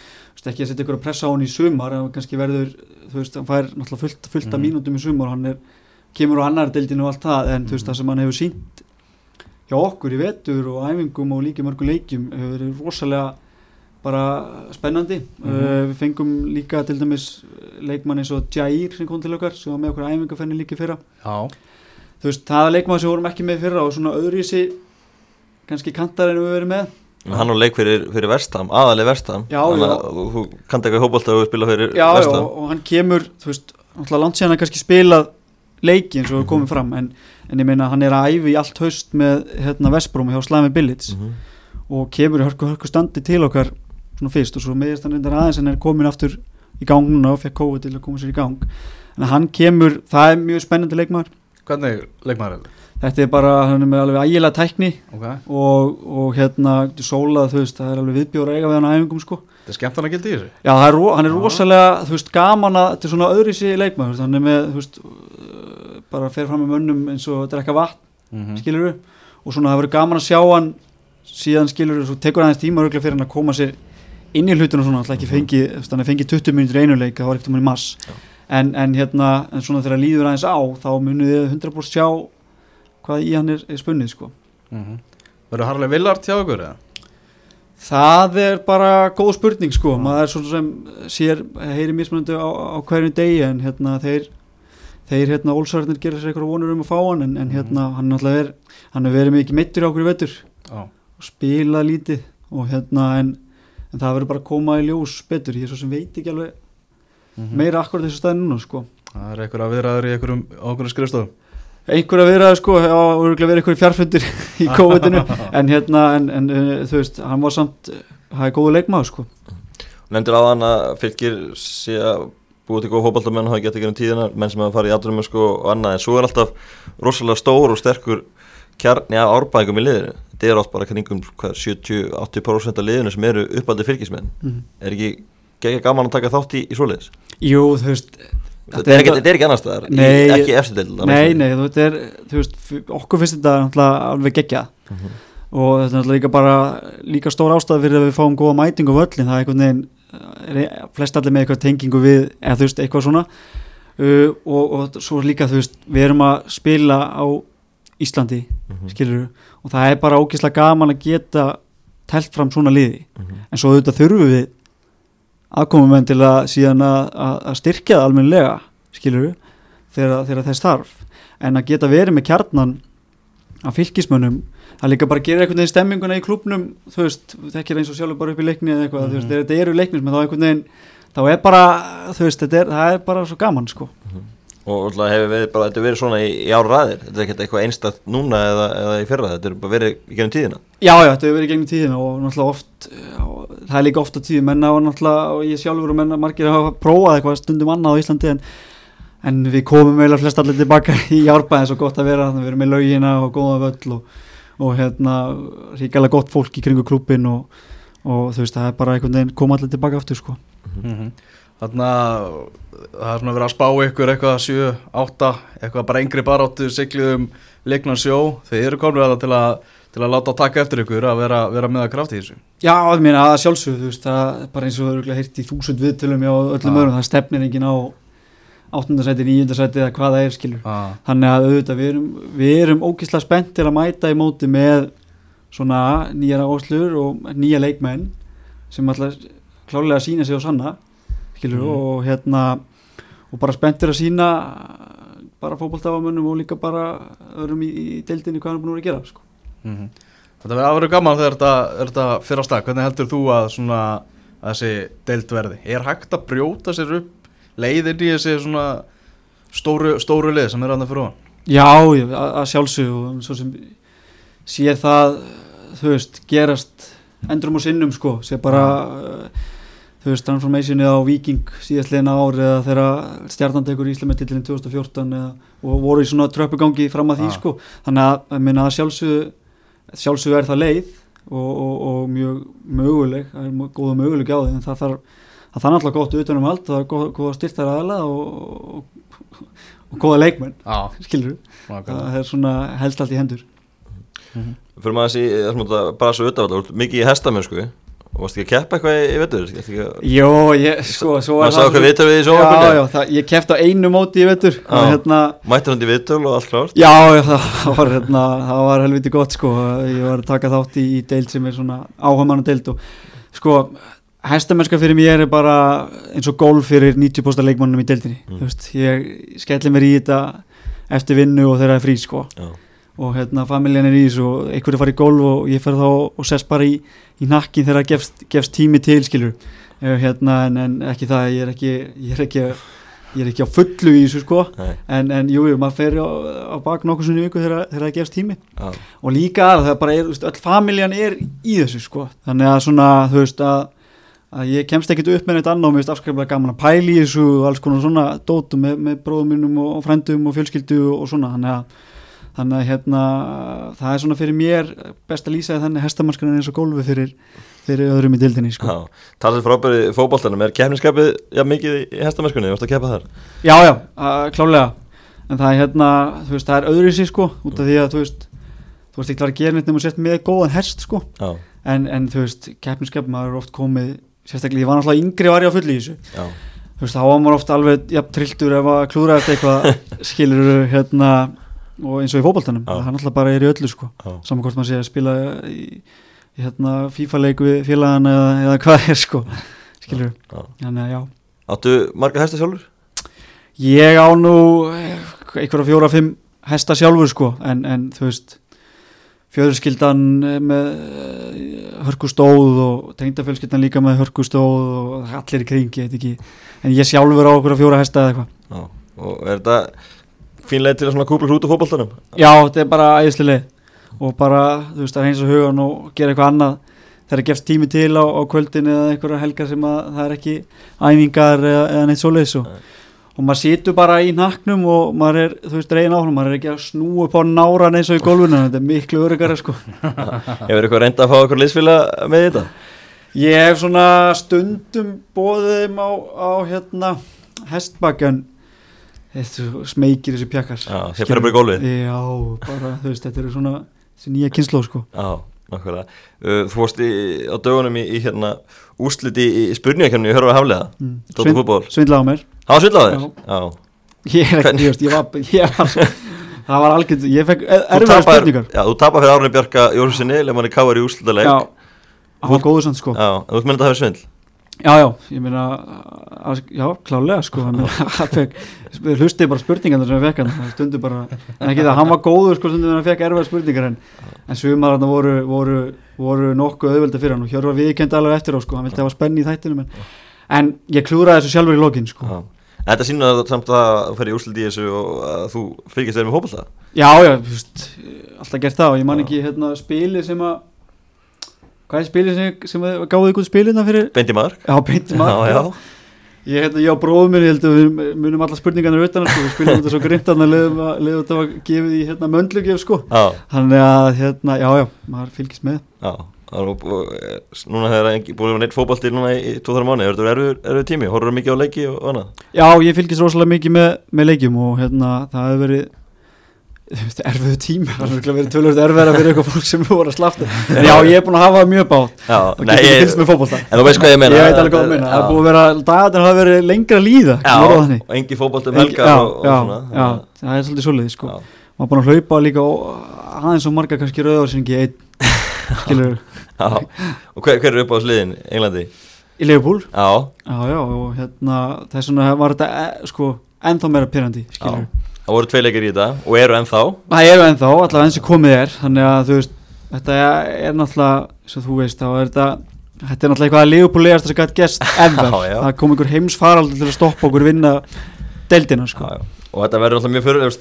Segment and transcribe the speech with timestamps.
[0.41, 2.71] ekki að setja ykkur að pressa á hann í sumar en kannski verður,
[3.11, 4.63] þú veist, hann fær náttúrulega fullt, fullt af Mhm.
[4.65, 5.57] mínútum í sumar hann er,
[6.17, 7.91] kemur á annar deildinu og allt það en þú veist Mhm.
[7.91, 8.81] það sem hann hefur sínt
[9.69, 13.35] hjá okkur í vetur og æfingum og líka mörgum leikjum hefur verið rosalega
[14.03, 14.23] bara
[14.73, 15.45] spennandi Mhm.
[15.49, 17.43] uh, við fengum líka til dæmis
[17.79, 20.97] leikmann eins og Jair sem kom til okkar sem var með okkur æfingafenni líka fyrra
[21.23, 21.49] Já,
[22.21, 24.63] þú veist, það er leikmann sem við vorum ekki með fyrra og svona öðruvísi
[25.69, 26.89] kannski kantar en við verðum með.
[27.25, 29.85] En Hann á leik fyrir, fyrir Vestham, aðaleg Vestham Já, já.
[29.85, 33.27] að Þú kannt eitthvað hópalt að spila fyrir já, já, Vestham og, og hann kemur
[33.43, 35.27] þú veist, náttúrulega langt síðan hann kannski spilað
[35.85, 37.11] leiki eins og við komum fram en,
[37.49, 40.71] en ég meina hann er að æfi í allt haust með hérna Vestbrom hjá Slæmi
[40.73, 41.31] Billits Mhm.
[41.91, 43.69] og kemur í hörku, hörku standi til okkar
[44.17, 46.37] svona fyrst og svo meðist hann reyndar aðeins en er komin aftur
[46.81, 48.57] í gang núna og fekk kóið til að koma sér í gang.
[49.17, 51.29] En hann kemur, það er mjög spennandi leikmaður
[51.67, 52.77] hvernig leikmaður er þetta?
[53.01, 57.63] þetta er bara, hann er með alveg ægilega tækni Ok, og, og hérna sólað, þú
[57.63, 59.39] veist, það er alveg viðbjóður að eiga við hann á æfingum sko.
[59.61, 60.49] Þetta er skemmt hann að gildi í þessu?
[60.67, 64.19] Já, er, hann er rosalega, þú veist, gaman að þetta er svona öðri sér leikmaður,
[64.19, 67.51] þú hann er með, þú veist, uh, bara fer fram með mönnum eins og að
[67.55, 67.99] drekka vatn,
[68.31, 68.93] Mm skilur
[69.41, 70.67] og svona það verður gaman að sjá hann
[71.27, 73.73] síðan skilur svo tekur aðeins tíma örugglega fyrir hann að koma sér
[74.37, 76.97] inn í hlutinu svona, alltaf ekki fengi, þú hann er fengið 20 minnir í einu
[76.99, 78.13] leik, það var ekkert um hann í mass Já.
[78.51, 82.07] En, en hérna, en svona þegar líður aðeins á, þá munið þið 100% sjá
[83.05, 84.31] hvað í hann er, er spunnið, sko.
[84.71, 84.99] -hmm.
[85.51, 86.75] Verður Harley Villard hjá ykkur eða?
[87.81, 90.67] Það er bara góð spurning sko, maður er svona sem
[91.09, 91.41] sér,
[91.73, 94.27] heyri mismunandi á, á hverju degi en hérna þeir,
[95.09, 98.11] þeir hérna ólsararnir gera sér eitthvað vonur um að fá hann en, en hérna hann
[98.13, 98.51] náttúrulega er,
[98.93, 100.35] hann er verið mikið mittur í okkur í vetur
[100.69, 103.33] Já, og spila lítið og hérna en,
[103.89, 106.31] en það verður bara að koma í ljós betur, ég er svo sem veit ekki
[106.35, 106.53] alveg
[107.37, 107.55] Mhm.
[107.57, 108.85] meira akkurat þessu staði núna sko.
[109.13, 111.29] Það er eitthvað að viðraður í einhverjum ákveðum skrifstofum.
[111.91, 114.25] Einhver að vera sko, já, örgulega verið einhver fjarfundir
[114.63, 117.89] í COVID-inu en hérna, en, en uh, þú veist, hann var samt,
[118.31, 119.25] það er góðu leikmaður sko.
[120.11, 122.27] Nefndir aðan að fylgir sé að
[122.67, 125.25] búið til góð hópaldamenn og hafa getið gerum tíðina menn sem hafa farið í aðrumum
[125.25, 126.51] sko og annað en svo er alltaf
[127.03, 128.21] rosalega stór og sterkur
[128.79, 133.23] kjarni af árbæðingum í liðinu þetta er oft bara kringum hvað, 70-80% af liðinu sem
[133.27, 134.61] eru uppaldi fylgismenn Mm.
[134.81, 135.09] er ekki
[135.61, 137.11] gegja gaman að taka þátt í, í svoleiðis?
[137.41, 138.11] Jú, þú veist,
[138.71, 141.97] þetta er ekki, er ekki annars Nei, ekki eftir deil Nei, nei, þú veist, er,
[142.29, 143.57] þú veist okkur finnst þetta
[144.11, 145.11] alveg geggja Mhm.
[145.51, 146.53] og þetta er náttúrulega líka bara
[147.03, 149.87] líka stór ástæð fyrir að við fáum góða mæting á völlin, það er einhvern veginn
[150.95, 153.25] flest allir með eitthvað tengingu við eða þú veist, eitthvað svona.
[154.01, 157.25] Uh, og, og svo líka þú veist við erum að spila á
[158.01, 158.89] Íslandi mm -hmm.
[158.89, 159.27] skilur
[159.63, 161.59] og það er bara ógeðslega gaman að geta
[162.07, 163.05] telt fram svona liði.
[163.19, 163.37] Mm -hmm.
[163.51, 164.47] en svo auðvitað þurfum við
[165.51, 167.11] aðkomum en til að síðan að,
[167.51, 168.53] að styrkja það almenlega
[168.95, 169.33] skilur
[169.95, 170.95] þegar, þegar þess þarf
[171.41, 172.73] en að geta verið með kjarnan
[173.67, 174.41] af fylgismönnum
[174.81, 178.19] það líka bara gerir einhvern veginn stemminguna í klubnum þú veist, er eins og sjálfur
[178.21, 179.11] bara upp í leikni eða eitthvað, mm -hmm.
[179.11, 179.41] þú veist, mhm.
[179.41, 180.63] þetta eru leiknis með þá einhvern veginn,
[181.15, 181.63] þá er bara
[182.15, 184.30] þú veist, er, það er bara svo gaman sko mm -hmm.
[184.65, 187.43] Og alltaf hefur við bara, þetta verið svona í, í ára ræðir, þetta er ekkert
[187.45, 190.59] eitthvað einstakt núna eða, eða í fyrra, þetta er bara verið í gegnum tíðina.
[190.81, 193.23] Já, já, þetta hefur verið í gegnum tíðina og náttúrulega oft já,
[193.69, 196.73] það er líka ofta tíð, menna og náttúrulega og ég sjálfur og menna margir hafa
[196.77, 198.43] prófað eitthvað stundum annað á Íslandi en
[199.21, 202.63] en við komum eiginlega flest allir tilbaka í árbæðin svo gott að vera, við erum
[202.63, 204.19] með laugina og góða völl og
[204.61, 205.13] og hérna
[205.79, 207.61] ríkala gott fólk í kringu klubin og,
[208.05, 208.57] og þú veist
[211.61, 211.75] það er.
[211.75, 212.25] Þannig að
[212.81, 214.71] það er svona verið að spá ykkur eitthvað 7,
[215.03, 217.29] 8 eitthvað bara yngri baráttu sigluðum
[217.69, 218.17] leiknan sjó,
[218.49, 221.69] þeir eru komin að til að til að láta taka eftir ykkur að vera, vera
[221.71, 224.77] með að krafti þessu Já, það meina að sjálfsögðu, þú veist, það er bara eins
[224.77, 227.73] og það eru heirt í þúsund viðtölum á öllum öðrum, það stefnir engin á
[228.71, 230.93] áttundasæti, nýjundasæti eða hvaða er skilur ah.
[231.09, 232.05] þannig að auðvitað við erum,
[232.39, 234.87] við erum ógísla spennt til að mæta í móti með
[235.51, 235.81] svona
[236.15, 238.07] nýjara áslur og nýja leikmenn
[238.71, 239.17] sem alltaf
[239.67, 240.77] klálega sína sig á sanna
[241.41, 241.73] skilur mm.
[241.73, 242.43] og hérna
[243.31, 244.29] og bara spenntir að sína
[245.41, 246.85] bara fókbaltafamönnum og líka bara
[247.33, 249.21] öðrum í, í deildinni hvað hann er búin að gera sko.
[249.63, 250.07] mm -hmm.
[250.41, 253.49] Þetta verður að vera gaman þegar þetta, þetta fyrir á stað, hvernig heldur þú að,
[253.53, 253.81] svona,
[254.41, 255.57] að þessi deild verði?
[255.65, 258.53] Er hægt að brjóta sér upp leiðir í þessi
[259.51, 263.53] stóru, stóru leið sem er aðnað fyrir hann Já, að sjálfsög og svo sem
[264.45, 265.17] sé það
[265.79, 266.91] þú veist, gerast
[267.29, 269.49] endrum og sinnum sko, sé bara uh,
[270.01, 272.87] þú veist, transformationið á Viking síðastlegin ár eða þeirra
[273.29, 275.29] stjartandegur í Íslamettillin 2014 eða,
[275.61, 277.35] og voru í svona tröppugangi fram að því ah.
[277.37, 277.53] sko,
[277.85, 279.31] þannig að, að sjálfsög
[280.01, 280.89] sjálfsög er það leið
[281.29, 282.39] og, og, og mjög
[282.81, 285.19] möguleg, það er góða möguleg á því en það þarf
[285.51, 289.47] það er náttúrulega gott utanum allt það er góð, góða styrtar aðla og, og,
[289.91, 290.55] og góða leikmenn
[291.03, 293.45] skilur þú, það er svona helst allt í hendur.
[294.31, 294.55] Mm -hmm.
[294.81, 297.67] Fyrir maður að sé, bara svo utanvall mikið í hestamennsku
[298.11, 299.45] og varst ekki að keppa eitthvað í, vettur?
[300.11, 303.63] Jó, ég, sko, svo var það það við í já, já, það, ég keppti á
[303.63, 306.75] einu móti í vettur hérna, Mættir hann í vettul og allt klárt?
[306.75, 307.23] Já, já
[307.63, 309.53] það var, hérna, það var helviti gott sko,
[309.87, 312.71] ég var að taka þátt í, í deild sem er svona áhuga mann og deild
[312.75, 312.85] og
[313.37, 313.57] sko
[314.21, 315.55] Hestamennska fyrir mér er bara
[316.13, 318.41] eins og golf fyrir 90% leikmannum í deildinni mm.
[318.43, 320.19] veist, ég skelli mér í þetta
[320.93, 322.25] eftir vinnu og þeirra er frí sko.
[322.99, 325.87] Og hérna familjan er í þessu og einhverju fari í golf og ég fer þá
[325.87, 326.77] og sess bara í,
[327.21, 329.33] í nakkin þegar gefst, gefst tími til skilur
[329.81, 332.45] hérna, en, en ekki það, ég er ekki ég er ekki,
[333.15, 334.45] ég er ekki á fullu í þessu sko.
[334.87, 336.07] En, en jú, maður fer á,
[336.53, 338.37] á bak nokkur svona viku þegar, þegar það gefst tími.
[338.59, 338.71] Já.
[339.01, 342.07] og líka að það bara er, öll familjan er í þessu sko.
[342.27, 343.69] Þannig að svona, þú veist að
[344.31, 346.93] að ég kemst ekkert upp með neitt annað og mér finnst afskræflega gaman að pæli
[346.93, 350.77] í þessu og alls konar svona dótu með, með bróðum minnum og frændum og fjölskyldu
[350.93, 351.33] og svona.
[351.33, 351.81] Þannig að,
[352.37, 353.03] þannig að hérna,
[353.79, 354.73] það er svona fyrir mér
[355.11, 357.13] best að lýsa þannig hestamannskan eins og gólfi fyrir,
[357.67, 358.77] fyrir öðrum í dildinni sko.
[359.21, 363.07] Talið frábæri fókbóltanum, er kemninskapið ja, mikið í hestamannskunni, varst að kepa þar?
[363.43, 364.67] Já, já, að, klálega
[365.31, 365.89] en það er hérna,
[366.27, 368.27] þú veist, það er öðru í sig sko, út af því að þú veist
[368.91, 371.01] þú veist ekki að gera neitt nema að setja með góðan hest sko.
[371.63, 373.91] En, en þú veist, keppniskap maður er oft komið
[374.27, 375.95] sérstaklega ég var náttúrulega yngri var ég á fulli í þessu.
[376.15, 376.25] Já.
[376.77, 379.69] þú veist þá var maður ofta alveg ja, trilltur ef að klúra eftir eitthvað
[380.11, 381.11] skilur hérna
[381.79, 383.89] og eins og í fókbaltanum það er náttúrulega bara er í öllu sko.
[384.27, 385.15] Saman hvort maður sé að spila
[385.47, 385.63] í,
[386.35, 389.23] í hérna FIFA leiku við félagana eða, eða hvað er sko.
[389.81, 390.11] Skilur
[390.61, 390.99] þannig að já.
[391.51, 392.67] Áttu marga hesta sjálfur?
[393.61, 394.35] Ég á nú
[394.71, 396.13] einhverja fjóra-fimm
[396.51, 397.33] hesta sjálfur sko.
[397.45, 398.37] En, en þú veist
[399.31, 400.01] fjöðurskildan
[400.43, 406.31] með eh, hörkustóð og tengdafjölskyldan líka með hörkustóð og allir í kringi, ég veit ekki.
[406.65, 408.69] En ég sjálfur á að fjóra hesta eða eitthvað.
[409.01, 409.57] Og er þetta
[410.51, 411.95] fínlega til að kúpla hrút á fókbaltanum?
[412.19, 413.41] Já, þetta er bara æðislega
[414.01, 416.59] og bara, þú veist, að heinsa hugan og gera eitthvað annað.
[417.07, 420.13] Þegar það gefst tími til á, á kvöldin eða einhverja helgar sem að það er
[420.15, 420.35] ekki
[420.79, 422.53] æfingar eða, eða neitt svoleiðis og
[423.11, 426.37] og maður situr bara í naknum og maður er, þú veist, reygin áhrifn maður er
[426.39, 429.55] ekki að snú upp á náran eins og í gólfuna þetta er miklu örygara sko.
[430.47, 431.75] Hefur ykkur reynda að fá okkur liðsfíla
[432.11, 432.43] með þetta?
[433.21, 433.85] Ég hef svona
[434.15, 436.91] stundum bóðið þeim á, á hérna
[437.51, 438.21] hestbakjan
[439.15, 440.61] þetta smekir þessi pjakkar.
[440.63, 441.65] Já, þeir fyrir bara í gólfið.
[441.85, 441.97] Já,
[442.47, 443.53] bara, þú veist, þetta eru svona
[443.97, 444.85] þessi nýja kynslo sko.
[444.95, 445.09] Já,
[445.51, 445.83] Nákvæmlega.
[446.23, 446.89] Uh, þú fórst í,
[447.27, 448.29] á dögunum í, í hérna
[448.79, 450.93] úsliti í, í spurningakefni í Hörfa Haflega Mm.
[451.11, 452.21] Svindl- fútból Svindlaði á mér.
[452.47, 453.01] Það var svindlaði þér?
[453.01, 453.35] Já.
[453.35, 453.39] Já.
[454.15, 455.03] Ég er ekki, ég veist, var,
[455.35, 455.67] ég var
[456.51, 458.45] Það var algjörð, ég fekk erfiðar spurningar.
[458.55, 461.35] Já, þú tapar fyrir Árni Björka Jórusinni Leif manni káar í úslitaleg Já,
[462.23, 462.95] hann var góður sann sko.
[462.95, 464.01] Já, þú meina þetta hefur svindl
[464.61, 465.43] Já, já, ég meina
[466.21, 467.45] að- Já, klálega sko
[468.13, 468.35] fekk,
[468.99, 470.99] hlusti bara spurningar sem hann fekk hann stundu bara,
[471.39, 473.77] en ekki það, hann var góður sko stundu hann fekk erfiðar spurningar en,
[474.29, 475.57] en sumar hann voru, voru,
[475.97, 478.93] voru nokkuð auðvelda fyrir hann og Hjörvar viðkendi alveg eftir á sko, hann vildi hafa
[478.93, 479.73] spenni í þættinum en,
[480.29, 482.05] en ég klúraði þessu sjálfur í lokin sko.
[482.05, 482.21] Já.
[482.61, 485.41] Þetta það samt að þú fer í úsliti í þessu og að þú
[485.73, 486.43] fylgist þeir með fótbolta.
[486.77, 487.63] Já, já, þú veist,
[488.21, 490.35] alltaf gert það og ég man ekki hérna spili sem að
[491.71, 495.31] hvað er spili sem, sem að gáði ykkur spilina fyrir í maður Já, beinti maður
[495.31, 495.69] Já, já.
[496.21, 499.21] Ég, hérna, ég á bróðum minn, ég held að við munum alla spurningarnir utan sko,
[499.23, 502.77] við spilum þetta svo grimt að að leiðum þetta var gefið í hérna möndlugjöf sko.
[502.91, 505.63] Já, Þannig að hérna, já, já, maður fylgist með.
[505.81, 505.93] Já
[506.31, 507.15] Það er nú, og, eh,
[507.51, 510.67] núna hefur það búin að neitt fótbolti núna í 2-3 mánu, er þetta erfið, erfið
[510.69, 512.21] tími, horfður mikið á leiki og annað?
[512.31, 515.65] Já, ég fylgist rosalega mikið með, með leikjum og hérna, það hefur verið
[517.11, 520.67] erfiðu tími, það örugglega verið tölvöld erfiðara fyrir eitthvað fólk sem voru að slafta En
[520.67, 523.09] já, ég er búin að hafa það mjög bátt Já, og getur ekki fylgst með
[523.11, 523.39] fótbolta.
[523.51, 524.15] En þú veist hvað ég meina.
[524.21, 526.79] Ég veit alveg hvað það meina, það er búið að vera dagarnir hafa verið lengra
[526.85, 529.59] líða Já, það og engi fótbolti um Engi- helgar já, og, og já, svona.
[529.81, 529.87] já,
[530.21, 531.11] það er svolítið svolítið sko.
[531.61, 532.45] Maður er búin að hlaupa líka
[533.21, 535.11] aðeins og marga kannski rauðar sem ekki einn
[535.65, 535.97] skilur
[536.41, 536.47] Já,
[537.13, 538.63] og hver, hver er upp á sliðin, Englandi?
[539.21, 539.89] í Leifupúl Já,
[540.25, 543.11] já og hérna þess vegna var þetta e, sko
[543.51, 544.63] ennþá meira pyrrandi skilur.
[545.05, 546.63] Það voru tvei leikir í þetta og eru ennþá.
[546.93, 548.57] Það eru ennþá allavega eins og komið er.
[548.61, 549.37] Þannig að þú veist
[549.71, 549.99] þetta
[550.49, 552.27] er náttúrulega sem þú veist þá er þetta
[552.81, 555.09] þetta er náttúrulega eitthvað að Leifupúl legast þess að ever.
[555.15, 555.39] Já, já.
[555.45, 557.55] það kom einhver heims til að stoppa okkur vinna
[558.31, 558.89] deildina sko.
[558.89, 559.27] Já, já.
[559.31, 560.35] og þetta verður alltaf mjög fyrir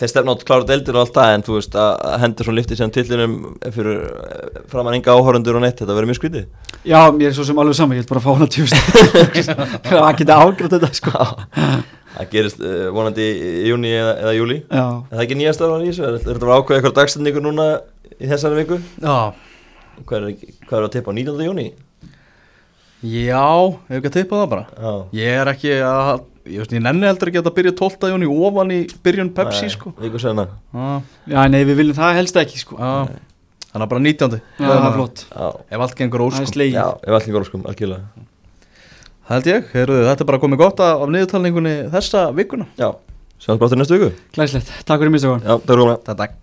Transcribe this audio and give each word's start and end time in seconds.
þeir 0.00 0.12
stefna 0.12 0.34
átt 0.34 0.44
klára 0.48 0.66
deildir 0.66 0.96
og 0.96 1.04
allt 1.04 1.16
það 1.18 1.34
en 1.36 1.46
þú 1.46 1.56
veist 1.58 1.78
að 1.78 2.06
Henderson 2.22 2.58
lifti 2.58 2.78
sem 2.78 2.92
tillinum 2.94 3.36
fyrir 3.62 4.02
eh, 4.02 4.60
framan 4.72 4.98
enga 4.98 5.16
áhörundur 5.16 5.58
og 5.58 5.64
neitt 5.66 5.78
þetta 5.82 5.96
verður 5.96 6.10
mjög 6.10 6.20
skrítið. 6.20 6.46
Já, 6.82 7.00
mér 7.14 7.30
er 7.30 7.36
svo 7.36 7.46
sem 7.46 7.62
alveg 7.62 7.78
saman, 7.78 7.98
ég 7.98 8.02
held 8.02 8.10
bara 8.10 8.22
að 8.22 8.26
fá 8.26 8.32
hana 8.34 8.50
tjóðst 8.50 8.78
Það 9.92 10.08
geta 10.22 10.40
ágrætt 10.42 10.78
þetta 10.78 10.94
sko 10.98 11.26
það 12.16 12.28
gerist 12.32 12.60
uh, 12.62 12.88
vonandi 12.94 13.28
í 13.28 13.68
júni 13.70 13.92
eða, 13.96 14.12
eða 14.24 14.34
júli 14.36 14.58
Já, 14.66 14.84
er 14.84 15.14
það 15.16 15.24
ekki 15.26 15.38
nýjast 15.40 15.64
ára 15.64 15.78
í 15.80 15.88
þessu? 15.88 16.04
er, 16.08 16.18
er 16.18 16.26
þetta 16.28 16.48
að 16.48 16.58
ákveða 16.58 16.78
eitthvað 16.80 16.98
dagstendingur 16.98 17.44
núna 17.46 17.66
í 18.18 18.28
þessari 18.32 18.60
viku? 18.62 18.78
Já, 19.02 19.16
hvað 20.06 20.18
er, 20.18 20.52
hvað 20.68 20.76
er 20.78 20.86
að 20.88 20.92
tippa? 20.96 21.14
Á 21.14 21.18
19. 21.18 21.46
júni? 21.48 21.66
já, 23.02 23.46
hefur 23.88 23.98
ekki 23.98 24.10
að 24.12 24.16
tippa 24.20 24.42
það 24.42 24.50
bara. 24.52 24.66
Já, 24.78 24.92
Ég 25.18 25.40
er 25.40 25.50
ekki 25.52 25.72
að, 25.82 26.10
ég 26.46 26.62
veist, 26.62 26.74
ég 26.76 26.84
nenni 26.84 27.08
heldur 27.08 27.30
ekki 27.32 27.40
að 27.40 27.46
þetta 27.46 27.56
byrja 27.58 27.74
12. 27.80 28.10
júni 28.14 28.30
ofan 28.46 28.74
í 28.74 28.80
byrjun 29.02 29.32
Pepsi 29.34 29.66
Nei, 29.66 29.74
sko. 29.74 29.94
Já, 31.32 31.40
nei, 31.50 31.62
við 31.66 31.80
viljum 31.82 31.98
það 31.98 32.18
helst 32.20 32.38
ekki 32.42 32.62
sko. 32.62 32.78
Já, 32.78 32.92
þannig 33.72 33.86
að 33.86 33.92
bara 33.94 34.04
19. 34.06 34.36
Já, 34.60 34.68
það 34.68 34.86
er 34.86 34.98
flott. 34.98 35.24
Já, 35.32 35.48
Ef 35.72 35.86
allt 35.86 35.96
gengur 35.98 36.22
Það 36.22 36.44
óskum 36.44 36.68
já 36.76 36.84
ef 37.02 37.16
allir 37.18 37.34
góður 37.34 37.50
skum, 37.50 37.66
algjörlega. 37.72 38.12
Það 38.12 38.30
held 39.36 39.50
ég, 39.52 39.72
heyrðu, 39.72 40.02
þetta 40.10 40.24
er 40.24 40.30
bara 40.32 40.42
komið 40.42 40.62
gott 40.64 40.84
af, 40.84 41.02
niðurtalningunni 41.16 41.74
þessa 41.94 42.28
vikuna. 42.36 42.68
Já, 42.80 42.92
bara 43.62 43.72
til 43.72 43.82
næstu 43.82 43.98
viku. 43.98 44.12
Glæslegt, 44.36 44.72
takk 44.84 45.02
fyrir 45.02 45.16
er 45.74 45.84
góðan 45.84 46.00
Takk, 46.06 46.22
takk 46.24 46.41